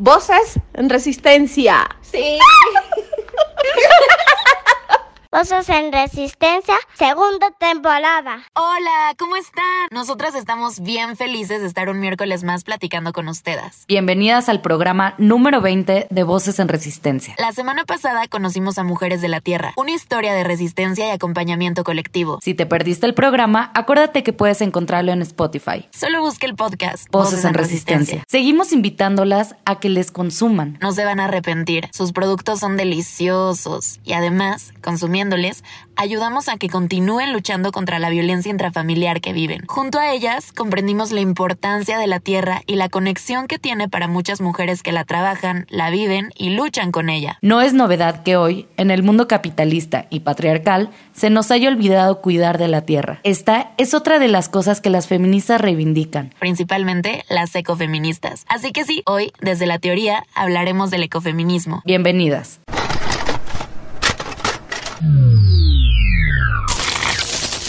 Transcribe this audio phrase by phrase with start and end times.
[0.00, 1.86] Voces en resistencia.
[2.00, 2.38] Sí.
[5.32, 8.40] Voces en Resistencia, segunda temporada.
[8.56, 9.86] Hola, ¿cómo están?
[9.92, 13.84] Nosotras estamos bien felices de estar un miércoles más platicando con ustedes.
[13.86, 17.36] Bienvenidas al programa número 20 de Voces en Resistencia.
[17.38, 21.84] La semana pasada conocimos a Mujeres de la Tierra, una historia de resistencia y acompañamiento
[21.84, 22.40] colectivo.
[22.42, 25.88] Si te perdiste el programa, acuérdate que puedes encontrarlo en Spotify.
[25.92, 28.24] Solo busque el podcast Voces, en, Resistencia.
[28.26, 30.76] Seguimos invitándolas a que les consuman.
[30.80, 31.88] No se van a arrepentir.
[31.92, 34.72] Sus productos son deliciosos y además,
[35.96, 39.64] ayudamos a que continúen luchando contra la violencia intrafamiliar que viven.
[39.66, 44.08] Junto a ellas, comprendimos la importancia de la tierra y la conexión que tiene para
[44.08, 47.38] muchas mujeres que la trabajan, la viven y luchan con ella.
[47.42, 52.20] No es novedad que hoy, en el mundo capitalista y patriarcal, se nos haya olvidado
[52.20, 53.20] cuidar de la tierra.
[53.24, 56.32] Esta es otra de las cosas que las feministas reivindican.
[56.38, 58.44] Principalmente las ecofeministas.
[58.48, 61.82] Así que sí, hoy, desde la teoría, hablaremos del ecofeminismo.
[61.84, 62.60] Bienvenidas.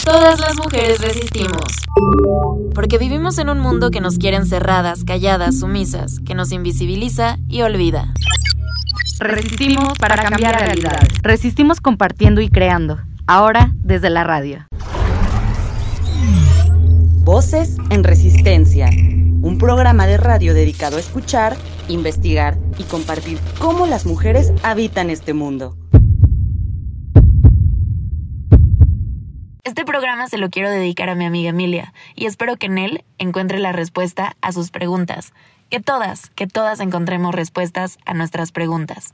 [0.04, 1.64] Todas las mujeres resistimos.
[2.74, 7.62] Porque vivimos en un mundo que nos quiere encerradas, calladas, sumisas, que nos invisibiliza y
[7.62, 8.12] olvida.
[9.18, 11.08] Resistimos para cambiar realidades.
[11.22, 13.00] Resistimos compartiendo y creando.
[13.26, 14.66] Ahora desde la radio.
[17.24, 18.90] Voces en Resistencia.
[18.90, 21.56] Un programa de radio dedicado a escuchar,
[21.88, 25.76] investigar y compartir cómo las mujeres habitan este mundo.
[29.64, 33.04] Este programa se lo quiero dedicar a mi amiga Emilia y espero que en él
[33.18, 35.34] encuentre la respuesta a sus preguntas.
[35.68, 39.12] Que todas, que todas encontremos respuestas a nuestras preguntas.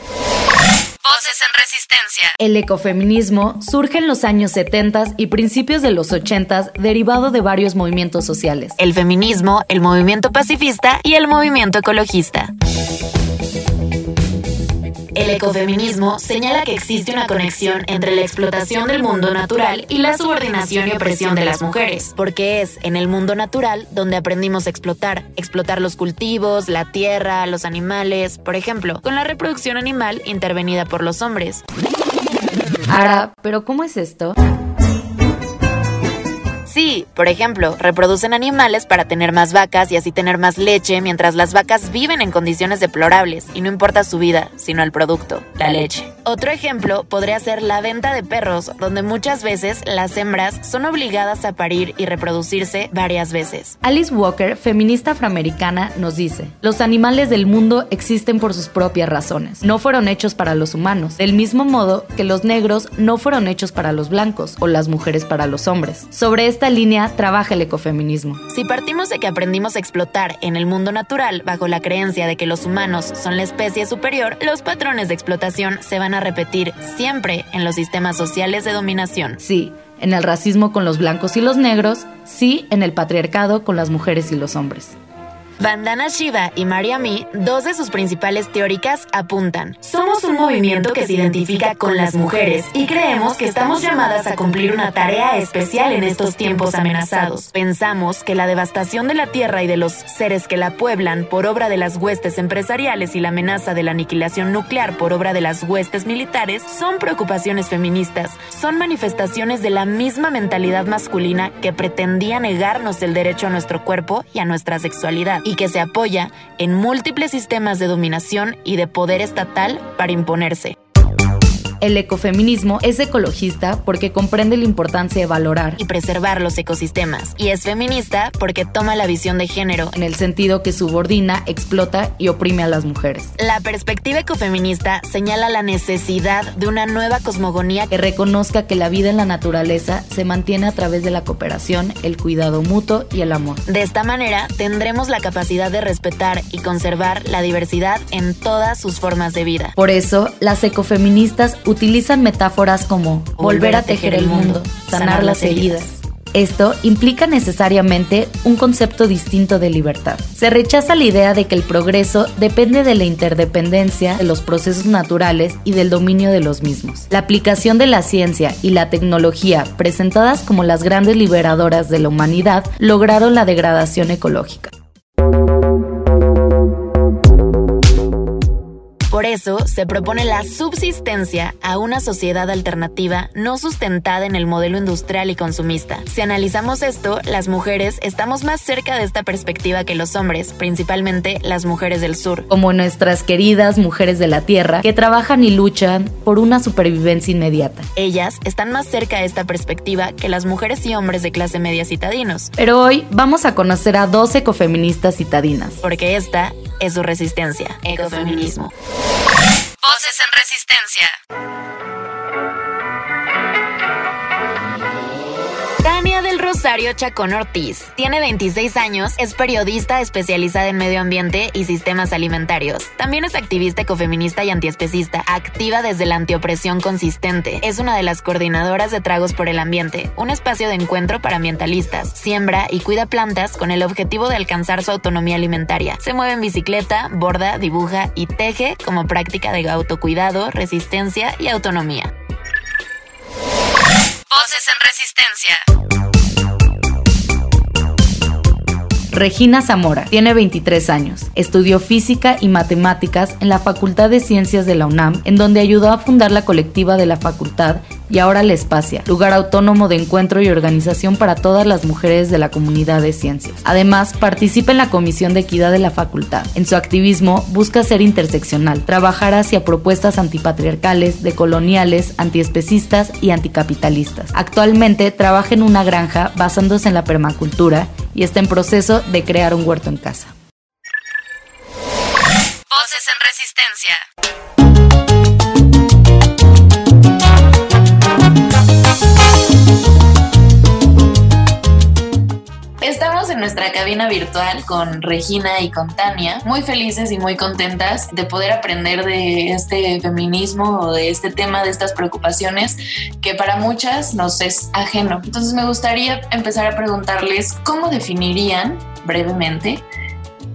[0.00, 2.30] Voces en resistencia.
[2.38, 7.76] El ecofeminismo surge en los años 70 y principios de los 80 derivado de varios
[7.76, 8.72] movimientos sociales.
[8.78, 12.52] El feminismo, el movimiento pacifista y el movimiento ecologista.
[15.14, 20.16] El ecofeminismo señala que existe una conexión entre la explotación del mundo natural y la
[20.18, 24.70] subordinación y opresión de las mujeres, porque es en el mundo natural donde aprendimos a
[24.70, 30.84] explotar, explotar los cultivos, la tierra, los animales, por ejemplo, con la reproducción animal intervenida
[30.84, 31.64] por los hombres.
[32.88, 34.34] Ahora, ¿pero cómo es esto?
[36.74, 41.36] Sí, por ejemplo, reproducen animales para tener más vacas y así tener más leche, mientras
[41.36, 45.70] las vacas viven en condiciones deplorables y no importa su vida, sino el producto, la
[45.70, 46.13] leche.
[46.26, 51.44] Otro ejemplo podría ser la venta de perros, donde muchas veces las hembras son obligadas
[51.44, 53.78] a parir y reproducirse varias veces.
[53.82, 59.62] Alice Walker, feminista afroamericana, nos dice, los animales del mundo existen por sus propias razones,
[59.64, 63.70] no fueron hechos para los humanos, del mismo modo que los negros no fueron hechos
[63.70, 66.06] para los blancos o las mujeres para los hombres.
[66.08, 68.38] Sobre esta línea trabaja el ecofeminismo.
[68.54, 72.36] Si partimos de que aprendimos a explotar en el mundo natural bajo la creencia de
[72.36, 76.72] que los humanos son la especie superior, los patrones de explotación se van a repetir
[76.96, 79.36] siempre en los sistemas sociales de dominación.
[79.38, 83.76] Sí, en el racismo con los blancos y los negros, sí, en el patriarcado con
[83.76, 84.96] las mujeres y los hombres.
[85.60, 89.76] Vandana Shiva y Mariami, dos de sus principales teóricas, apuntan.
[89.80, 94.34] Somos un movimiento que se identifica con las mujeres y creemos que estamos llamadas a
[94.34, 97.50] cumplir una tarea especial en estos tiempos amenazados.
[97.52, 101.46] Pensamos que la devastación de la tierra y de los seres que la pueblan por
[101.46, 105.40] obra de las huestes empresariales y la amenaza de la aniquilación nuclear por obra de
[105.40, 112.40] las huestes militares son preocupaciones feministas, son manifestaciones de la misma mentalidad masculina que pretendía
[112.40, 116.74] negarnos el derecho a nuestro cuerpo y a nuestra sexualidad y que se apoya en
[116.74, 120.76] múltiples sistemas de dominación y de poder estatal para imponerse.
[121.84, 127.48] El ecofeminismo es ecologista porque comprende la importancia de valorar y preservar los ecosistemas, y
[127.48, 132.28] es feminista porque toma la visión de género en el sentido que subordina, explota y
[132.28, 133.32] oprime a las mujeres.
[133.36, 139.10] La perspectiva ecofeminista señala la necesidad de una nueva cosmogonía que reconozca que la vida
[139.10, 143.30] en la naturaleza se mantiene a través de la cooperación, el cuidado mutuo y el
[143.30, 143.62] amor.
[143.66, 149.00] De esta manera tendremos la capacidad de respetar y conservar la diversidad en todas sus
[149.00, 149.72] formas de vida.
[149.76, 155.82] Por eso, las ecofeministas utilizan metáforas como volver a tejer el mundo, sanar las heridas,
[156.32, 160.18] Esto implica necesariamente un concepto distinto de libertad.
[160.34, 164.86] Se rechaza la idea de que el progreso depende de la interdependencia de los procesos
[164.86, 167.06] naturales y del dominio de los mismos.
[167.10, 172.08] La aplicación de la ciencia y la tecnología, presentadas como las grandes liberadoras de la
[172.08, 174.70] humanidad, lograron la degradación ecológica.
[179.24, 184.76] Por eso se propone la subsistencia a una sociedad alternativa no sustentada en el modelo
[184.76, 186.00] industrial y consumista.
[186.12, 191.38] Si analizamos esto, las mujeres estamos más cerca de esta perspectiva que los hombres, principalmente
[191.42, 192.46] las mujeres del sur.
[192.48, 197.80] Como nuestras queridas mujeres de la Tierra, que trabajan y luchan por una supervivencia inmediata.
[197.96, 201.86] Ellas están más cerca de esta perspectiva que las mujeres y hombres de clase media
[201.86, 202.50] citadinos.
[202.56, 205.72] Pero hoy vamos a conocer a dos ecofeministas citadinas.
[205.80, 208.72] Porque esta es su resistencia, ecofeminismo.
[209.82, 211.93] Voces en Resistencia.
[215.84, 221.64] Tania del Rosario Chacón Ortiz tiene 26 años, es periodista especializada en medio ambiente y
[221.64, 222.90] sistemas alimentarios.
[222.96, 227.60] También es activista ecofeminista y antiespecista, activa desde la antiopresión consistente.
[227.62, 231.36] Es una de las coordinadoras de Tragos por el Ambiente, un espacio de encuentro para
[231.36, 232.12] ambientalistas.
[232.18, 235.98] Siembra y cuida plantas con el objetivo de alcanzar su autonomía alimentaria.
[236.00, 242.14] Se mueve en bicicleta, borda, dibuja y teje como práctica de autocuidado, resistencia y autonomía.
[244.34, 245.54] Voces en Resistencia.
[249.12, 251.26] Regina Zamora tiene 23 años.
[251.36, 255.90] Estudió física y matemáticas en la Facultad de Ciencias de la UNAM, en donde ayudó
[255.90, 257.76] a fundar la colectiva de la facultad
[258.10, 262.38] y ahora la Espacia, lugar autónomo de encuentro y organización para todas las mujeres de
[262.38, 263.56] la comunidad de ciencias.
[263.64, 266.46] Además, participa en la Comisión de Equidad de la facultad.
[266.54, 274.30] En su activismo busca ser interseccional, trabajar hacia propuestas antipatriarcales, decoloniales, antiespecistas y anticapitalistas.
[274.34, 279.54] Actualmente trabaja en una granja basándose en la permacultura y está en proceso de crear
[279.54, 280.28] un huerto en casa.
[282.68, 284.53] Voces en Resistencia.
[293.36, 298.52] Nuestra cabina virtual con Regina y con Tania, muy felices y muy contentas de poder
[298.52, 302.76] aprender de este feminismo o de este tema, de estas preocupaciones
[303.20, 305.20] que para muchas nos es ajeno.
[305.24, 309.82] Entonces me gustaría empezar a preguntarles cómo definirían brevemente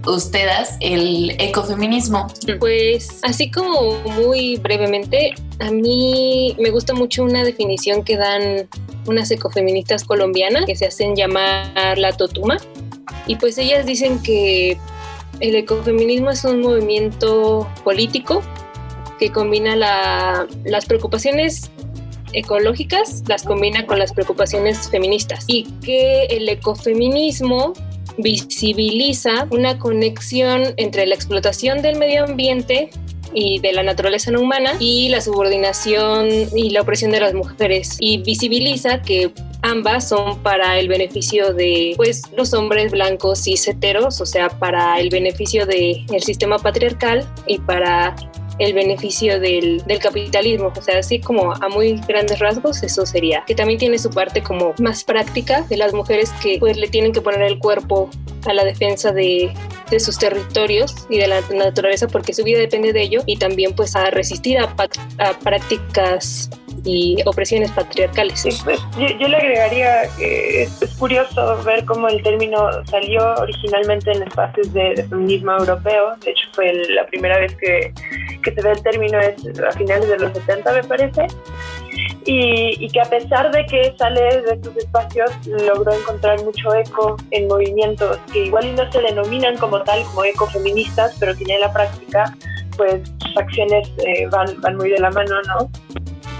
[0.06, 2.26] ustedes el ecofeminismo.
[2.58, 8.68] Pues así como muy brevemente, a mí me gusta mucho una definición que dan
[9.06, 12.58] unas ecofeministas colombianas que se hacen llamar la Totuma.
[13.26, 14.78] Y pues ellas dicen que
[15.40, 18.42] el ecofeminismo es un movimiento político
[19.18, 21.70] que combina la- las preocupaciones
[22.32, 25.44] ecológicas, las combina con las preocupaciones feministas.
[25.46, 27.72] Y que el ecofeminismo
[28.18, 32.90] visibiliza una conexión entre la explotación del medio ambiente
[33.32, 37.96] y de la naturaleza no humana y la subordinación y la opresión de las mujeres.
[38.00, 39.32] Y visibiliza que
[39.62, 44.98] ambas son para el beneficio de pues los hombres blancos y heteros, o sea, para
[45.00, 48.16] el beneficio del sistema patriarcal y para
[48.60, 53.42] el beneficio del, del capitalismo, o sea, así como a muy grandes rasgos, eso sería.
[53.46, 57.12] Que también tiene su parte como más práctica de las mujeres que pues le tienen
[57.12, 58.10] que poner el cuerpo
[58.46, 59.52] a la defensa de,
[59.90, 63.74] de sus territorios y de la naturaleza porque su vida depende de ello y también
[63.74, 64.74] pues a resistir a,
[65.18, 66.50] a prácticas
[66.84, 68.42] y opresiones patriarcales.
[68.64, 74.22] Pues, yo, yo le agregaría que es, curioso ver cómo el término salió originalmente en
[74.22, 76.16] espacios de, feminismo europeo.
[76.24, 77.92] De hecho, fue el- la primera vez que,
[78.42, 81.26] que se ve el término es a finales de los 70, me parece.
[82.26, 87.48] Y, que a pesar de que sale de estos espacios, logró encontrar mucho eco en
[87.48, 91.72] movimientos que igual no se denominan como tal, como ecofeministas, pero que ya en la
[91.72, 92.36] práctica,
[92.76, 95.70] pues sus acciones eh, van, van muy de la mano, ¿no?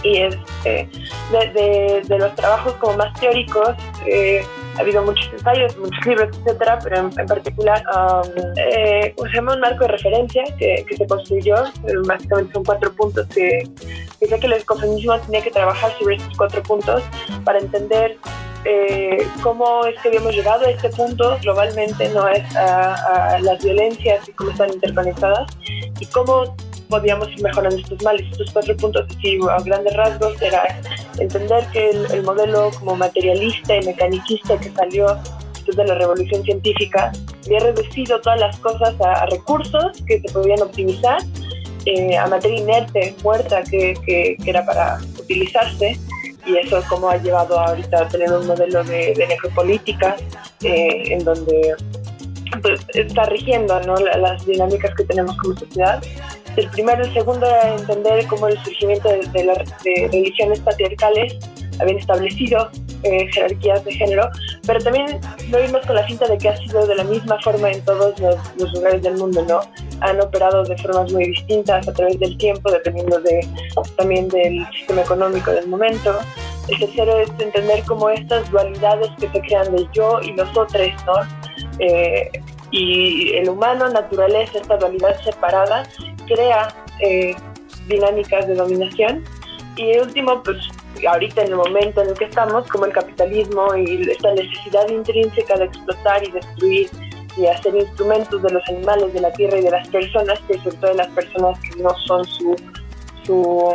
[0.03, 0.89] Y este,
[1.31, 3.71] de, de, de los trabajos como más teóricos
[4.07, 4.45] eh,
[4.77, 9.61] ha habido muchos ensayos, muchos libros, etcétera, pero en, en particular um, eh, llama un
[9.61, 13.69] marco de referencia que, que se construyó, eh, básicamente son cuatro puntos que
[14.21, 17.03] dice que el ecofeminismo tenía que trabajar sobre estos cuatro puntos
[17.45, 18.17] para entender
[18.65, 23.63] eh, cómo es que habíamos llegado a este punto globalmente, no es a, a las
[23.63, 25.47] violencias y cómo están interconectadas
[25.99, 26.55] y cómo
[26.91, 28.27] podíamos ir mejorando estos males.
[28.31, 30.63] Estos cuatro puntos, así a grandes rasgos, era
[31.19, 35.17] entender que el, el modelo como materialista y mecanicista que salió
[35.55, 37.13] después de la revolución científica
[37.47, 41.19] había reducido todas las cosas a, recursos que se podían optimizar,
[41.87, 45.99] eh, a materia inerte, muerta, que, era para utilizarse
[46.47, 50.17] y eso como ha llevado ahorita a tener un modelo de, necropolítica
[50.63, 51.75] eh, en donde
[52.63, 53.95] pues, está rigiendo ¿no?
[53.97, 56.03] las dinámicas que tenemos como sociedad.
[56.61, 61.39] El primero, el segundo era entender cómo el surgimiento de, de religiones patriarcales
[61.81, 62.69] habían establecido
[63.03, 64.29] eh, jerarquías de género,
[64.67, 67.71] pero también lo vimos con la cinta de que ha sido de la misma forma
[67.71, 69.61] en todos los, lugares del mundo, ¿no?
[70.01, 73.41] Han operado de formas muy distintas a través del tiempo, dependiendo de,
[73.97, 76.19] también del sistema económico del momento.
[76.69, 80.89] El tercero es entender cómo estas dualidades que se crean del yo y los otros,
[81.07, 81.15] ¿no?
[81.79, 82.31] Eh,
[82.71, 85.85] y el humano, naturaleza, esta dualidad separada,
[86.33, 87.35] crea eh,
[87.89, 89.25] dinámicas de dominación.
[89.77, 90.59] Y último, pues
[91.09, 95.57] ahorita en el momento en el que estamos, como el capitalismo y esta necesidad intrínseca
[95.57, 96.89] de explotar y destruir
[97.37, 100.77] y hacer instrumentos de los animales, de la tierra y de las personas, que sobre
[100.77, 102.57] todo de las personas que no son su,
[103.25, 103.75] su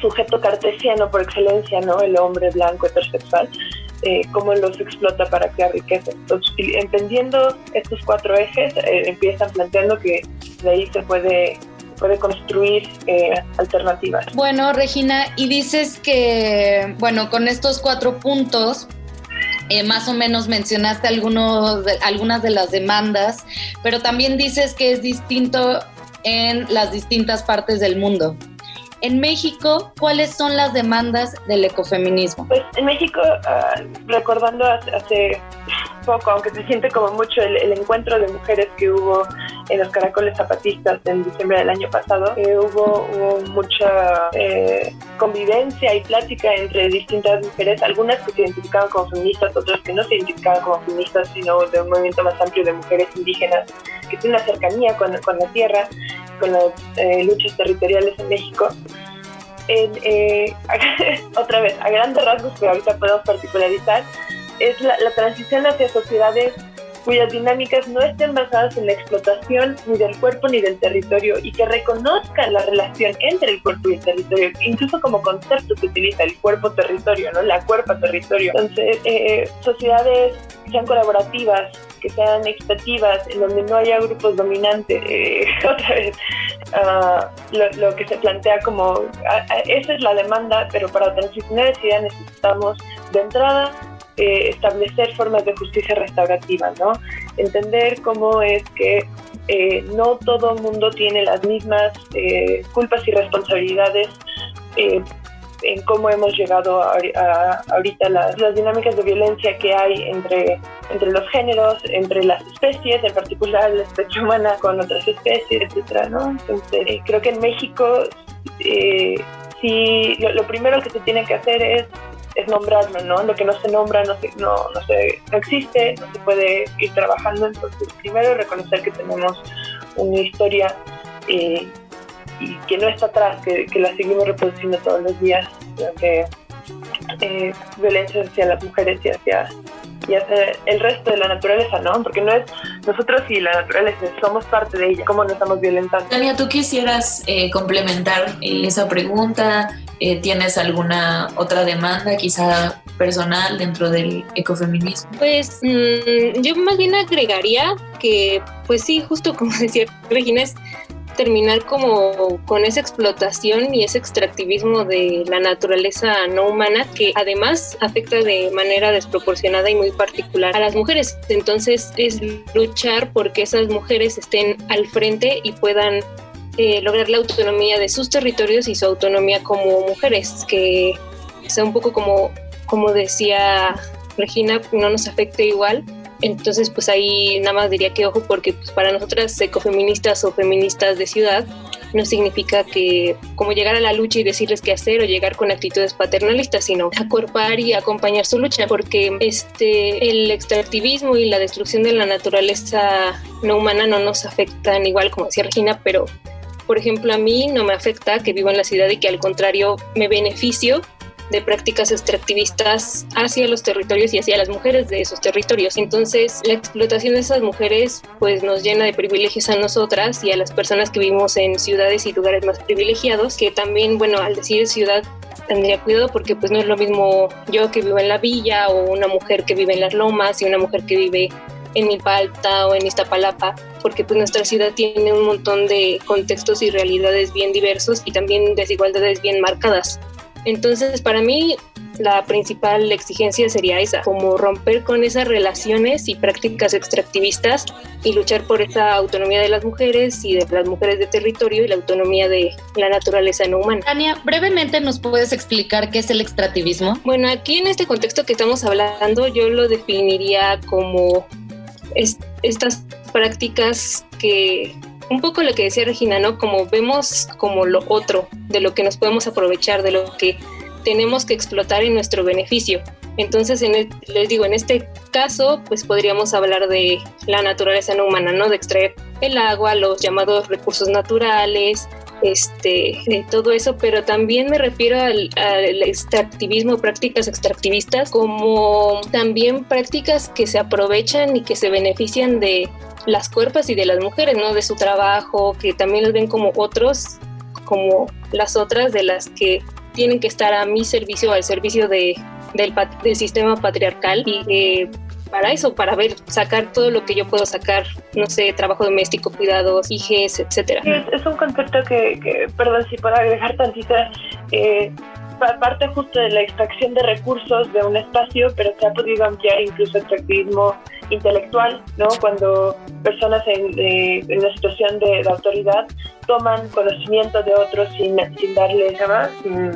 [0.00, 2.00] sujeto cartesiano por excelencia, ¿no?
[2.00, 3.48] El hombre blanco heterosexual,
[4.02, 6.12] eh, cómo los explota para crear riqueza.
[6.12, 10.22] Entonces, entendiendo estos cuatro ejes, eh, empiezan planteando que
[10.62, 11.58] de ahí se puede
[11.98, 14.26] puede construir eh, alternativas.
[14.34, 18.86] Bueno, Regina, y dices que, bueno, con estos cuatro puntos,
[19.68, 23.44] eh, más o menos mencionaste algunos algunas de las demandas,
[23.82, 25.80] pero también dices que es distinto
[26.24, 28.36] en las distintas partes del mundo.
[29.00, 32.48] En México, ¿cuáles son las demandas del ecofeminismo?
[32.48, 33.74] Pues en México, ah,
[34.06, 35.40] recordando hace,
[36.12, 39.22] aunque se siente como mucho el, encuentro de mujeres que hubo
[39.68, 43.08] en los caracoles zapatistas en diciembre del año pasado, hubo,
[43.50, 49.80] mucha eh, convivencia y plática entre distintas mujeres, algunas que se identificaban como feministas, otras
[49.80, 53.66] que no se identificaban como feministas, sino de un movimiento más amplio de mujeres indígenas
[54.08, 55.88] que tienen una cercanía con, la tierra
[56.40, 58.68] con las eh, luchas territoriales en México.
[59.68, 60.54] Eh,
[61.36, 64.02] otra vez, a grandes rasgos que ahorita podemos particularizar,
[64.60, 66.54] es la, transición hacia sociedades
[67.04, 71.52] cuyas dinámicas no estén basadas en la explotación ni del cuerpo ni del territorio y
[71.52, 76.24] que reconozcan la relación entre el cuerpo y el territorio, incluso como concepto se utiliza
[76.24, 77.42] el cuerpo-territorio, ¿no?
[77.42, 78.52] La cuerpa-territorio.
[78.54, 85.02] Entonces, eh, sociedades que sean colaborativas, que sean expectativas, en donde no haya grupos dominantes.
[85.08, 86.16] Eh, otra vez,
[86.74, 89.04] ah, lo, que se plantea como,
[89.64, 92.78] esa es la demanda, pero para transicionar esa idea necesitamos
[93.12, 93.72] de entrada
[94.18, 96.92] eh, establecer formas de justicia restaurativa, ¿no?
[97.36, 99.06] Entender cómo es que
[99.48, 101.92] eh, no todo mundo tiene las mismas
[102.72, 104.08] culpas y responsabilidades
[105.62, 110.60] en cómo hemos llegado a, ahorita las, dinámicas de violencia que hay entre,
[110.90, 116.08] entre los géneros, entre las especies, en particular la especie humana con otras especies, etcétera,
[116.08, 116.30] ¿no?
[116.30, 118.04] Entonces, creo que en México
[118.60, 119.16] eh,
[119.60, 121.86] sí, lo, primero que se tiene que hacer es
[122.38, 123.22] es nombrarlo, ¿no?
[123.24, 126.64] Lo que no se nombra no, se, no, no, se, no existe, no se puede
[126.78, 127.46] ir trabajando.
[127.46, 129.42] Entonces, primero reconocer que tenemos
[129.96, 130.74] una historia
[131.26, 131.66] eh,
[132.38, 135.48] y que no está atrás, que, la seguimos reproduciendo todos los días,
[135.98, 136.24] que
[137.20, 139.48] eh, violencia hacia las mujeres y hacia,
[140.06, 142.00] y hacia el resto de la naturaleza, ¿no?
[142.04, 142.44] Porque no es
[142.86, 146.08] nosotros y la naturaleza, somos parte de ella, ¿cómo nos estamos violentando?
[146.08, 149.70] Tania, ¿tú quisieras eh, complementar eh, esa pregunta?
[149.98, 155.10] ¿Tienes alguna otra demanda, quizá personal, dentro del ecofeminismo?
[155.18, 160.54] Pues mm, yo más bien agregaría que, pues sí, justo como decía Regina, es
[161.18, 167.76] terminar como con esa explotación y ese extractivismo de la naturaleza no humana que además
[167.80, 171.18] afecta de manera desproporcionada y muy particular a las mujeres.
[171.28, 172.20] Entonces es
[172.54, 176.04] luchar porque esas mujeres estén al frente y puedan
[176.58, 180.92] eh, lograr la autonomía de sus territorios y su autonomía como mujeres, que
[181.46, 182.30] sea un poco como,
[182.66, 183.76] como decía
[184.16, 185.84] Regina, no nos afecte igual,
[186.20, 190.98] entonces, pues ahí nada más diría que ojo porque pues, para nosotras ecofeministas o feministas
[190.98, 191.46] de ciudad
[191.94, 195.50] no significa que como llegar a la lucha y decirles qué hacer o llegar con
[195.50, 201.84] actitudes paternalistas, sino acuerpar y acompañar su lucha, porque este el extractivismo y la destrucción
[201.84, 206.06] de la naturaleza no humana no nos afectan igual como decía Regina, pero
[206.68, 209.18] por ejemplo a mí no me afecta que vivo en la ciudad y que al
[209.18, 210.82] contrario me beneficio
[211.30, 215.76] de prácticas extractivistas hacia los territorios y hacia las mujeres de esos territorios.
[215.76, 220.36] Entonces, la explotación de esas mujeres pues nos llena de privilegios a nosotras y a
[220.36, 224.66] las personas que vivimos en ciudades y lugares más privilegiados, que también, bueno, al decir
[224.66, 225.02] ciudad
[225.48, 228.90] tendría cuidado porque pues no es lo mismo yo que vivo en la villa o
[228.90, 231.30] una mujer que vive en las lomas y una mujer que vive
[231.74, 236.70] en Mipalta o en Iztapalapa, porque pues nuestra ciudad tiene un montón de contextos y
[236.70, 240.00] realidades bien diversos y también desigualdades bien marcadas.
[240.44, 241.56] Entonces, para mí,
[241.98, 247.66] la principal exigencia sería esa, como romper con esas relaciones y prácticas extractivistas
[248.04, 251.68] y luchar por esa autonomía de las mujeres y de las mujeres de territorio y
[251.68, 253.80] la autonomía de la naturaleza no humana.
[253.84, 256.94] Tania, brevemente nos puedes explicar qué es el extractivismo.
[257.04, 261.26] Bueno, aquí en este contexto que estamos hablando, yo lo definiría como
[261.94, 264.74] estas prácticas que
[265.10, 266.38] un poco lo que decía Regina, ¿no?
[266.38, 270.36] Como vemos como lo otro, de lo que nos podemos aprovechar, de lo que
[270.84, 272.82] tenemos que explotar en nuestro beneficio.
[273.16, 278.32] Entonces, en les digo, en este caso, pues podríamos hablar de la naturaleza no humana,
[278.32, 278.48] ¿no?
[278.48, 281.88] De extraer el agua, los llamados recursos naturales,
[282.22, 290.28] este, todo eso, pero también me refiero al, al, extractivismo, prácticas extractivistas, como también prácticas
[290.28, 292.68] que se aprovechan y que se benefician de
[293.06, 294.52] las cuerpos y de las mujeres, ¿no?
[294.52, 297.18] De su trabajo, que también los ven como otros,
[297.64, 299.62] como las otras de las que
[299.94, 302.14] tienen que estar a mi servicio, al servicio de,
[302.54, 304.90] del, del sistema patriarcal y eh,
[305.30, 309.30] para eso, para ver, sacar todo lo que yo puedo sacar, no sé, trabajo doméstico,
[309.30, 310.82] cuidados, hijes, etcétera.
[311.12, 314.10] Es, un concepto que, perdón, si puedo agregar tantita,
[314.52, 314.92] eh,
[315.60, 319.60] parte justo de la extracción de recursos de un espacio, pero se ha podido ampliar
[319.60, 320.74] incluso extractivismo
[321.10, 322.08] intelectual, ¿no?
[322.20, 325.86] Cuando personas en, eh, en una situación de, autoridad
[326.26, 328.96] toman conocimiento de otros sin, sin darle,
[329.42, 329.72] sin,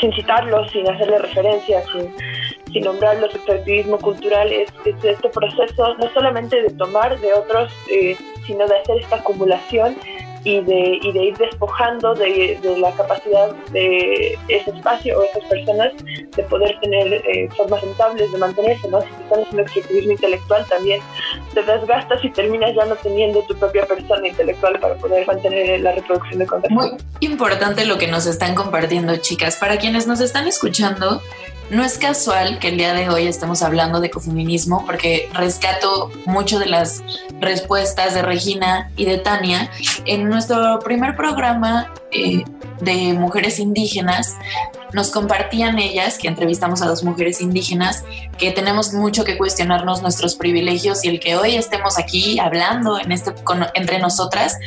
[0.00, 2.10] sin citarlos, sin hacerle referencias, sin,
[2.72, 8.66] sin nombrarlos, extractivismo cultural es, este proceso no solamente de tomar de otros, eh, sino
[8.66, 9.96] de hacer esta acumulación
[10.44, 15.44] y de, y de ir despojando de, de, la capacidad de ese espacio o esas
[15.44, 15.92] personas
[16.36, 19.00] de poder tener eh, formas rentables de mantenerse, ¿no?
[19.02, 21.00] Si estás haciendo extractivismo intelectual también
[21.54, 25.92] te desgastas y terminas ya no teniendo tu propia persona intelectual para poder mantener la
[25.92, 26.80] reproducción de contenido.
[26.80, 29.56] Muy importante lo que nos están compartiendo, chicas.
[29.56, 31.22] Para quienes nos están escuchando,
[31.70, 36.58] no es casual que el día de hoy estemos hablando de ecofeminismo porque rescato mucho
[36.58, 37.02] de las
[37.40, 39.70] respuestas de Regina y de Tania.
[40.04, 42.44] En nuestro primer programa eh,
[42.80, 44.36] de mujeres indígenas,
[44.92, 48.04] nos compartían ellas, que entrevistamos a dos mujeres indígenas,
[48.38, 53.12] que tenemos mucho que cuestionarnos nuestros privilegios y el que hoy estemos aquí hablando en
[53.12, 53.32] este,
[53.74, 54.58] entre nosotras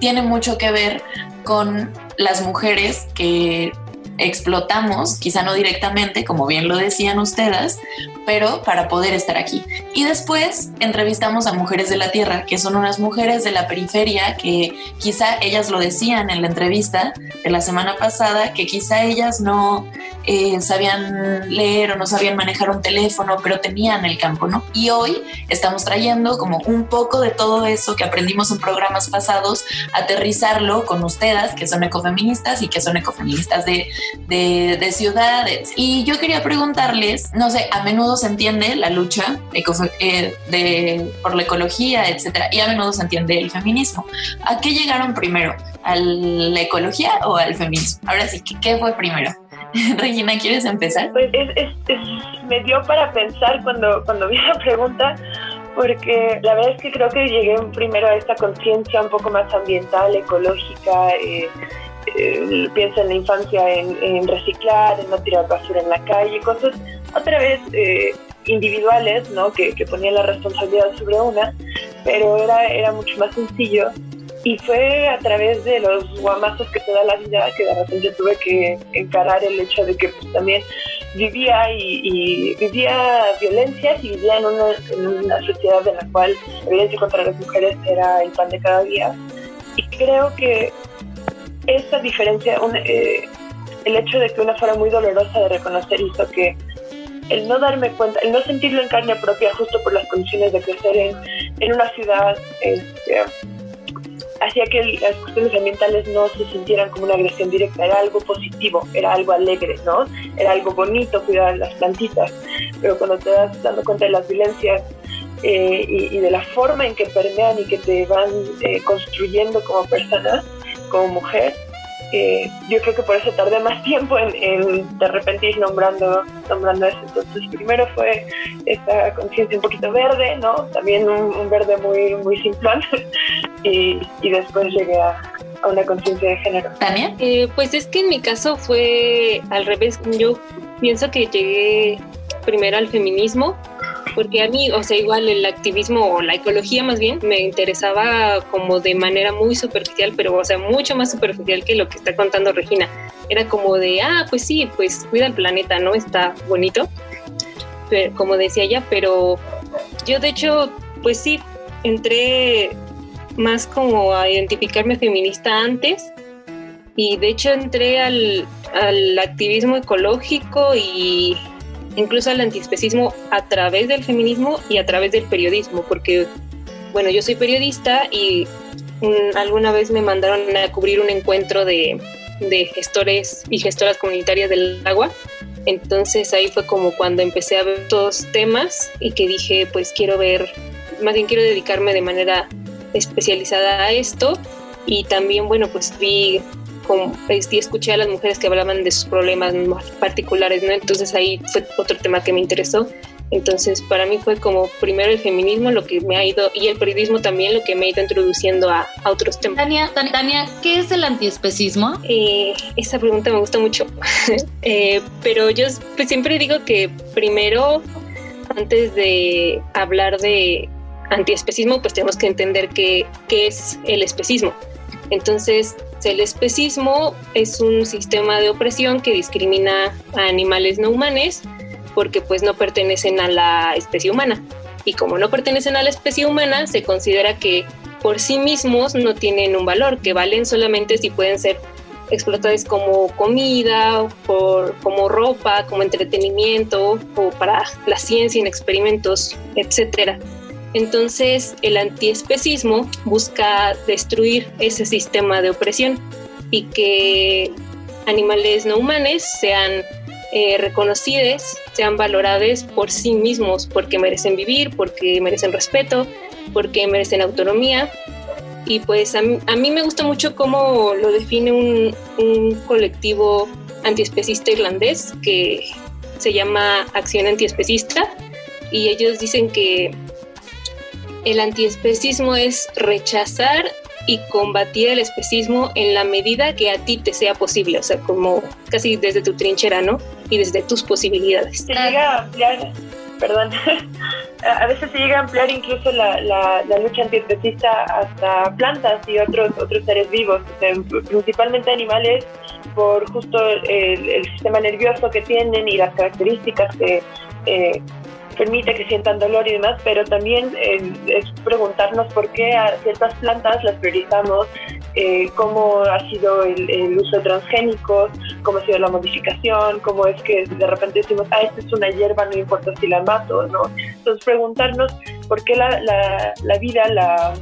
[0.00, 1.02] tiene mucho que ver
[1.44, 3.72] con las mujeres que
[4.18, 7.78] explotamos, quizá no directamente, como bien lo decían ustedes,
[8.24, 9.64] pero para poder estar aquí.
[9.94, 14.36] Y después entrevistamos a Mujeres de la Tierra, que son unas mujeres de la periferia
[14.36, 19.40] que quizá ellas lo decían en la entrevista de la semana pasada, que quizá ellas
[19.40, 19.86] no
[20.24, 24.64] eh, sabían leer o no sabían manejar un teléfono, pero tenían el campo, ¿no?
[24.74, 29.64] Y hoy estamos trayendo como un poco de todo eso que aprendimos en programas pasados,
[29.92, 33.88] aterrizarlo con ustedes, que son ecofeministas y que son ecofeministas de,
[34.28, 35.72] de, ciudades.
[35.76, 41.34] Y yo quería preguntarles, no sé, a menudo se entiende la lucha eh, de, por
[41.34, 44.06] la ecología, etcétera, y a menudo se entiende el feminismo.
[44.44, 45.54] ¿A qué llegaron primero?
[45.82, 48.08] ¿A la ecología o al feminismo?
[48.08, 49.32] Ahora sí, ¿qué fue primero?
[49.98, 51.10] Regina, ¿quieres empezar?
[51.12, 51.68] Pues es,
[52.48, 55.16] me dio para pensar cuando, cuando vi la pregunta,
[55.74, 59.52] porque la verdad es que creo que llegué primero a esta conciencia un poco más
[59.52, 61.48] ambiental, ecológica, eh,
[62.16, 66.74] eh, piensa en la infancia en, reciclar, en no tirar basura en la calle, cosas
[67.14, 68.14] otra vez eh,
[68.46, 69.52] individuales, ¿no?
[69.52, 71.54] Que, que, ponían la responsabilidad sobre una,
[72.04, 73.90] pero era, era mucho más sencillo.
[74.44, 78.12] Y fue a través de los guamazos que te da la vida que de repente
[78.12, 80.62] tuve que encarar el hecho de que pues, también
[81.16, 86.70] vivía y, vivía violencias y vivía en una, en una sociedad en la cual la
[86.70, 89.16] violencia contra las mujeres era el pan de cada día.
[89.76, 90.72] Y creo que
[91.66, 93.24] esta diferencia, eh,
[93.84, 96.56] el hecho de que una fuera muy dolorosa de reconocer hizo que
[97.28, 100.60] el no darme cuenta, el no sentirlo en carne propia justo por las condiciones de
[100.60, 101.16] crecer en,
[101.60, 103.22] en una ciudad, este,
[104.40, 108.86] hacía que las cuestiones ambientales no se sintieran como una agresión directa, era algo positivo,
[108.94, 110.04] era algo alegre, ¿no?
[110.36, 112.32] Era algo bonito cuidar las plantitas,
[112.80, 114.82] pero cuando te das dando cuenta de las violencias
[115.42, 118.30] eh, y, de la forma en que permean y que te van
[118.62, 120.42] eh, construyendo como persona,
[120.90, 121.54] como mujer,
[122.12, 126.86] eh, yo creo que por eso tardé más tiempo en, de repente ir nombrando, nombrando
[126.86, 126.98] eso.
[127.06, 128.26] Entonces, primero fue
[128.66, 130.54] esta conciencia un poquito verde, ¿no?
[130.72, 132.80] También un, verde muy, muy simplón.
[133.62, 135.20] y, y después llegué a,
[135.62, 136.70] a una conciencia de género.
[136.78, 137.14] ¿Tania?
[137.18, 139.98] Eh, pues es que en mi caso fue al revés.
[140.18, 140.38] Yo
[140.80, 141.98] pienso que llegué
[142.44, 143.56] primero al feminismo
[144.16, 148.40] porque a mí, o sea, igual el activismo o la ecología más bien me interesaba
[148.50, 152.16] como de manera muy superficial, pero o sea, mucho más superficial que lo que está
[152.16, 152.88] contando Regina.
[153.28, 155.94] Era como de, ah, pues sí, pues cuida el planeta, ¿no?
[155.94, 156.88] Está bonito,
[158.16, 159.38] como decía ella, pero
[160.06, 161.38] yo de hecho, pues sí,
[161.84, 162.70] entré
[163.36, 166.10] más como a identificarme feminista antes
[166.96, 171.36] y de hecho entré al, al activismo ecológico y
[171.96, 176.26] incluso al antiespecismo a través del feminismo y a través del periodismo, porque,
[176.92, 178.46] bueno, yo soy periodista y
[179.34, 182.00] alguna vez me mandaron a cubrir un encuentro de,
[182.40, 185.10] de gestores y gestoras comunitarias del agua.
[185.66, 190.16] Entonces ahí fue como cuando empecé a ver todos temas y que dije, pues quiero
[190.16, 190.48] ver,
[191.02, 192.48] más bien quiero dedicarme de manera
[192.94, 194.38] especializada a esto.
[194.86, 196.40] Y también, bueno, pues vi
[197.28, 199.54] y escuché a las mujeres que hablaban de sus problemas
[200.00, 200.72] particulares, ¿no?
[200.72, 202.88] Entonces ahí fue otro tema que me interesó.
[203.30, 206.78] Entonces, para mí fue como primero el feminismo lo que me ha ido, y el
[206.78, 209.56] periodismo también lo que me ha ido introduciendo a, otros temas.
[209.56, 211.94] Tania, Tania, ¿qué es el antiespecismo?
[212.08, 213.86] Eh, esa pregunta me gusta mucho,
[214.62, 217.82] eh, pero yo pues, siempre digo que primero,
[218.56, 220.68] antes de hablar de
[221.10, 224.52] antiespecismo, pues tenemos que entender qué, qué es el especismo.
[225.10, 231.42] Entonces, el especismo es un sistema de opresión que discrimina a animales no humanos
[231.94, 234.42] porque pues no pertenecen a la especie humana.
[234.84, 237.64] Y como no pertenecen a la especie humana, se considera que
[238.02, 241.58] por sí mismos no tienen un valor, que valen solamente si pueden ser
[242.10, 250.18] explotados como comida, por, como ropa, como entretenimiento o para la ciencia en experimentos, etcétera.
[250.74, 255.98] Entonces, el antiespecismo busca destruir ese sistema de opresión
[256.50, 257.50] y que
[258.06, 259.82] animales no humanos sean
[260.32, 266.06] eh, reconocidos, sean valorados por sí mismos, porque merecen vivir, porque merecen respeto,
[266.52, 267.90] porque merecen autonomía.
[268.66, 273.48] Y pues a mí, me gusta mucho cómo lo define un, un colectivo
[273.84, 275.64] antiespecista irlandés que
[276.18, 278.10] se llama Acción Antiespecista
[278.72, 279.92] y ellos dicen que
[281.26, 283.66] el antiespecismo es rechazar
[284.06, 287.98] y combatir el especismo en la medida que a ti te sea posible, o sea,
[287.98, 289.98] como casi desde tu trinchera, ¿no?
[290.30, 291.66] Y desde tus posibilidades.
[291.66, 292.72] Se llega a ampliar,
[293.18, 293.50] perdón,
[294.60, 299.50] a veces se llega a ampliar incluso la, la, lucha antiespecista hasta plantas y otros,
[299.58, 300.42] otros seres vivos,
[301.08, 302.24] principalmente animales,
[302.76, 307.02] por justo el, sistema nervioso que tienen y las características que...
[307.46, 307.82] Eh,
[308.36, 313.14] permite que sientan dolor y demás, pero también eh, es preguntarnos por qué a ciertas
[313.14, 314.46] plantas las priorizamos,
[314.94, 318.10] eh, cómo ha sido el, uso de transgénicos,
[318.42, 321.88] cómo ha sido la modificación, cómo es que de repente decimos, ah, esta es una
[321.90, 323.62] hierba, no importa si la mato, ¿no?
[323.76, 324.92] Entonces preguntarnos
[325.28, 327.34] por qué la, la, la vida la,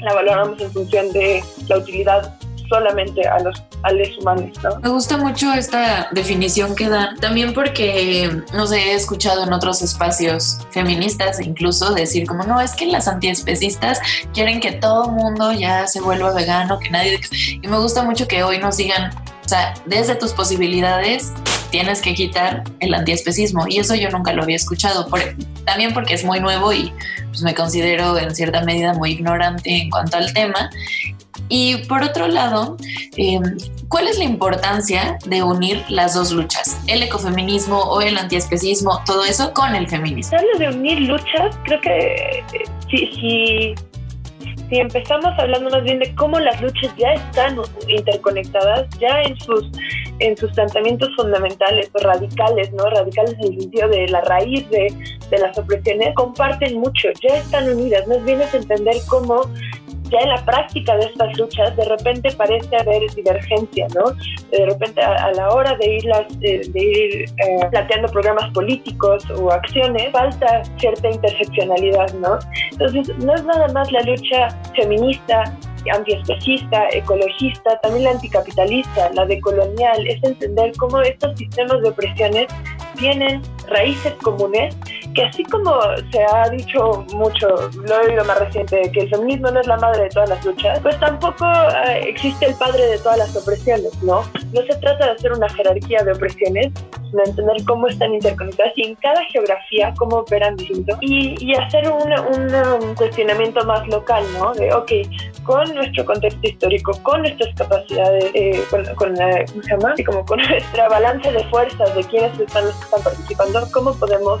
[0.00, 2.34] la valoramos en función de la utilidad
[2.68, 4.58] solamente a los, a humanos.
[4.62, 4.80] ¿no?
[4.80, 9.82] Me gusta mucho esta definición que dan, también porque, no sé, he escuchado en otros
[9.82, 14.00] espacios feministas incluso decir como, no, es que las antiespecistas
[14.32, 17.20] quieren que todo mundo ya se vuelva vegano, que nadie...
[17.62, 19.10] Y me gusta mucho que hoy nos digan,
[19.44, 21.32] o sea, desde tus posibilidades
[21.70, 25.20] tienes que quitar el antiespecismo y eso yo nunca lo había escuchado, por,
[25.64, 26.92] también porque es muy nuevo y
[27.28, 30.70] pues me considero en cierta medida muy ignorante en cuanto al tema
[31.48, 32.76] y por otro lado,
[33.16, 33.42] em,
[33.88, 36.78] ¿cuál es la importancia de unir las dos luchas?
[36.86, 40.38] El ecofeminismo o el antiespecismo, todo eso con el feminismo.
[40.38, 42.44] Hablo de unir luchas, creo que eh,
[42.90, 43.74] si, si,
[44.68, 47.56] si empezamos hablando más bien de cómo las luchas ya están
[47.88, 49.70] interconectadas, ya en sus
[50.18, 52.84] en sus planteamientos fundamentales o radicales, ¿no?
[52.84, 54.92] Radicales en el sentido de la raíz de,
[55.30, 59.42] de las opresiones, comparten mucho, ya están unidas, más bien es entender cómo
[60.10, 64.12] ya en la práctica de estas luchas de repente parece haber divergencia, ¿no?
[64.50, 69.50] De repente a, la hora de, irlas, eh, de ir eh, planteando programas políticos o
[69.50, 72.38] acciones, falta cierta interseccionalidad, ¿no?
[72.72, 75.44] Entonces, no es nada más la lucha feminista
[75.90, 82.46] antiespecista, ecologista, también la anticapitalista, la decolonial, es entender cómo estos sistemas de opresiones
[82.98, 84.74] tienen raíces comunes
[85.16, 85.72] que así como
[86.12, 89.78] se ha dicho mucho, lo he oído más reciente, que el feminismo no es la
[89.78, 91.46] madre de todas las luchas, pues tampoco
[91.88, 94.22] eh, existe el padre de todas las opresiones, ¿no?
[94.52, 96.72] No se trata de hacer una jerarquía de opresiones,
[97.12, 97.24] ¿no?
[97.24, 102.12] entender cómo están interconectadas y en cada geografía cómo operan distinto y, y hacer un,
[102.12, 104.52] un, cuestionamiento más local, ¿no?
[104.52, 104.92] De, ok,
[105.44, 109.94] con nuestro contexto histórico, con nuestras capacidades, eh, con, con la, ¿cómo se llama?
[110.04, 114.40] como con nuestra balance de fuerzas de quienes están están participando, cómo podemos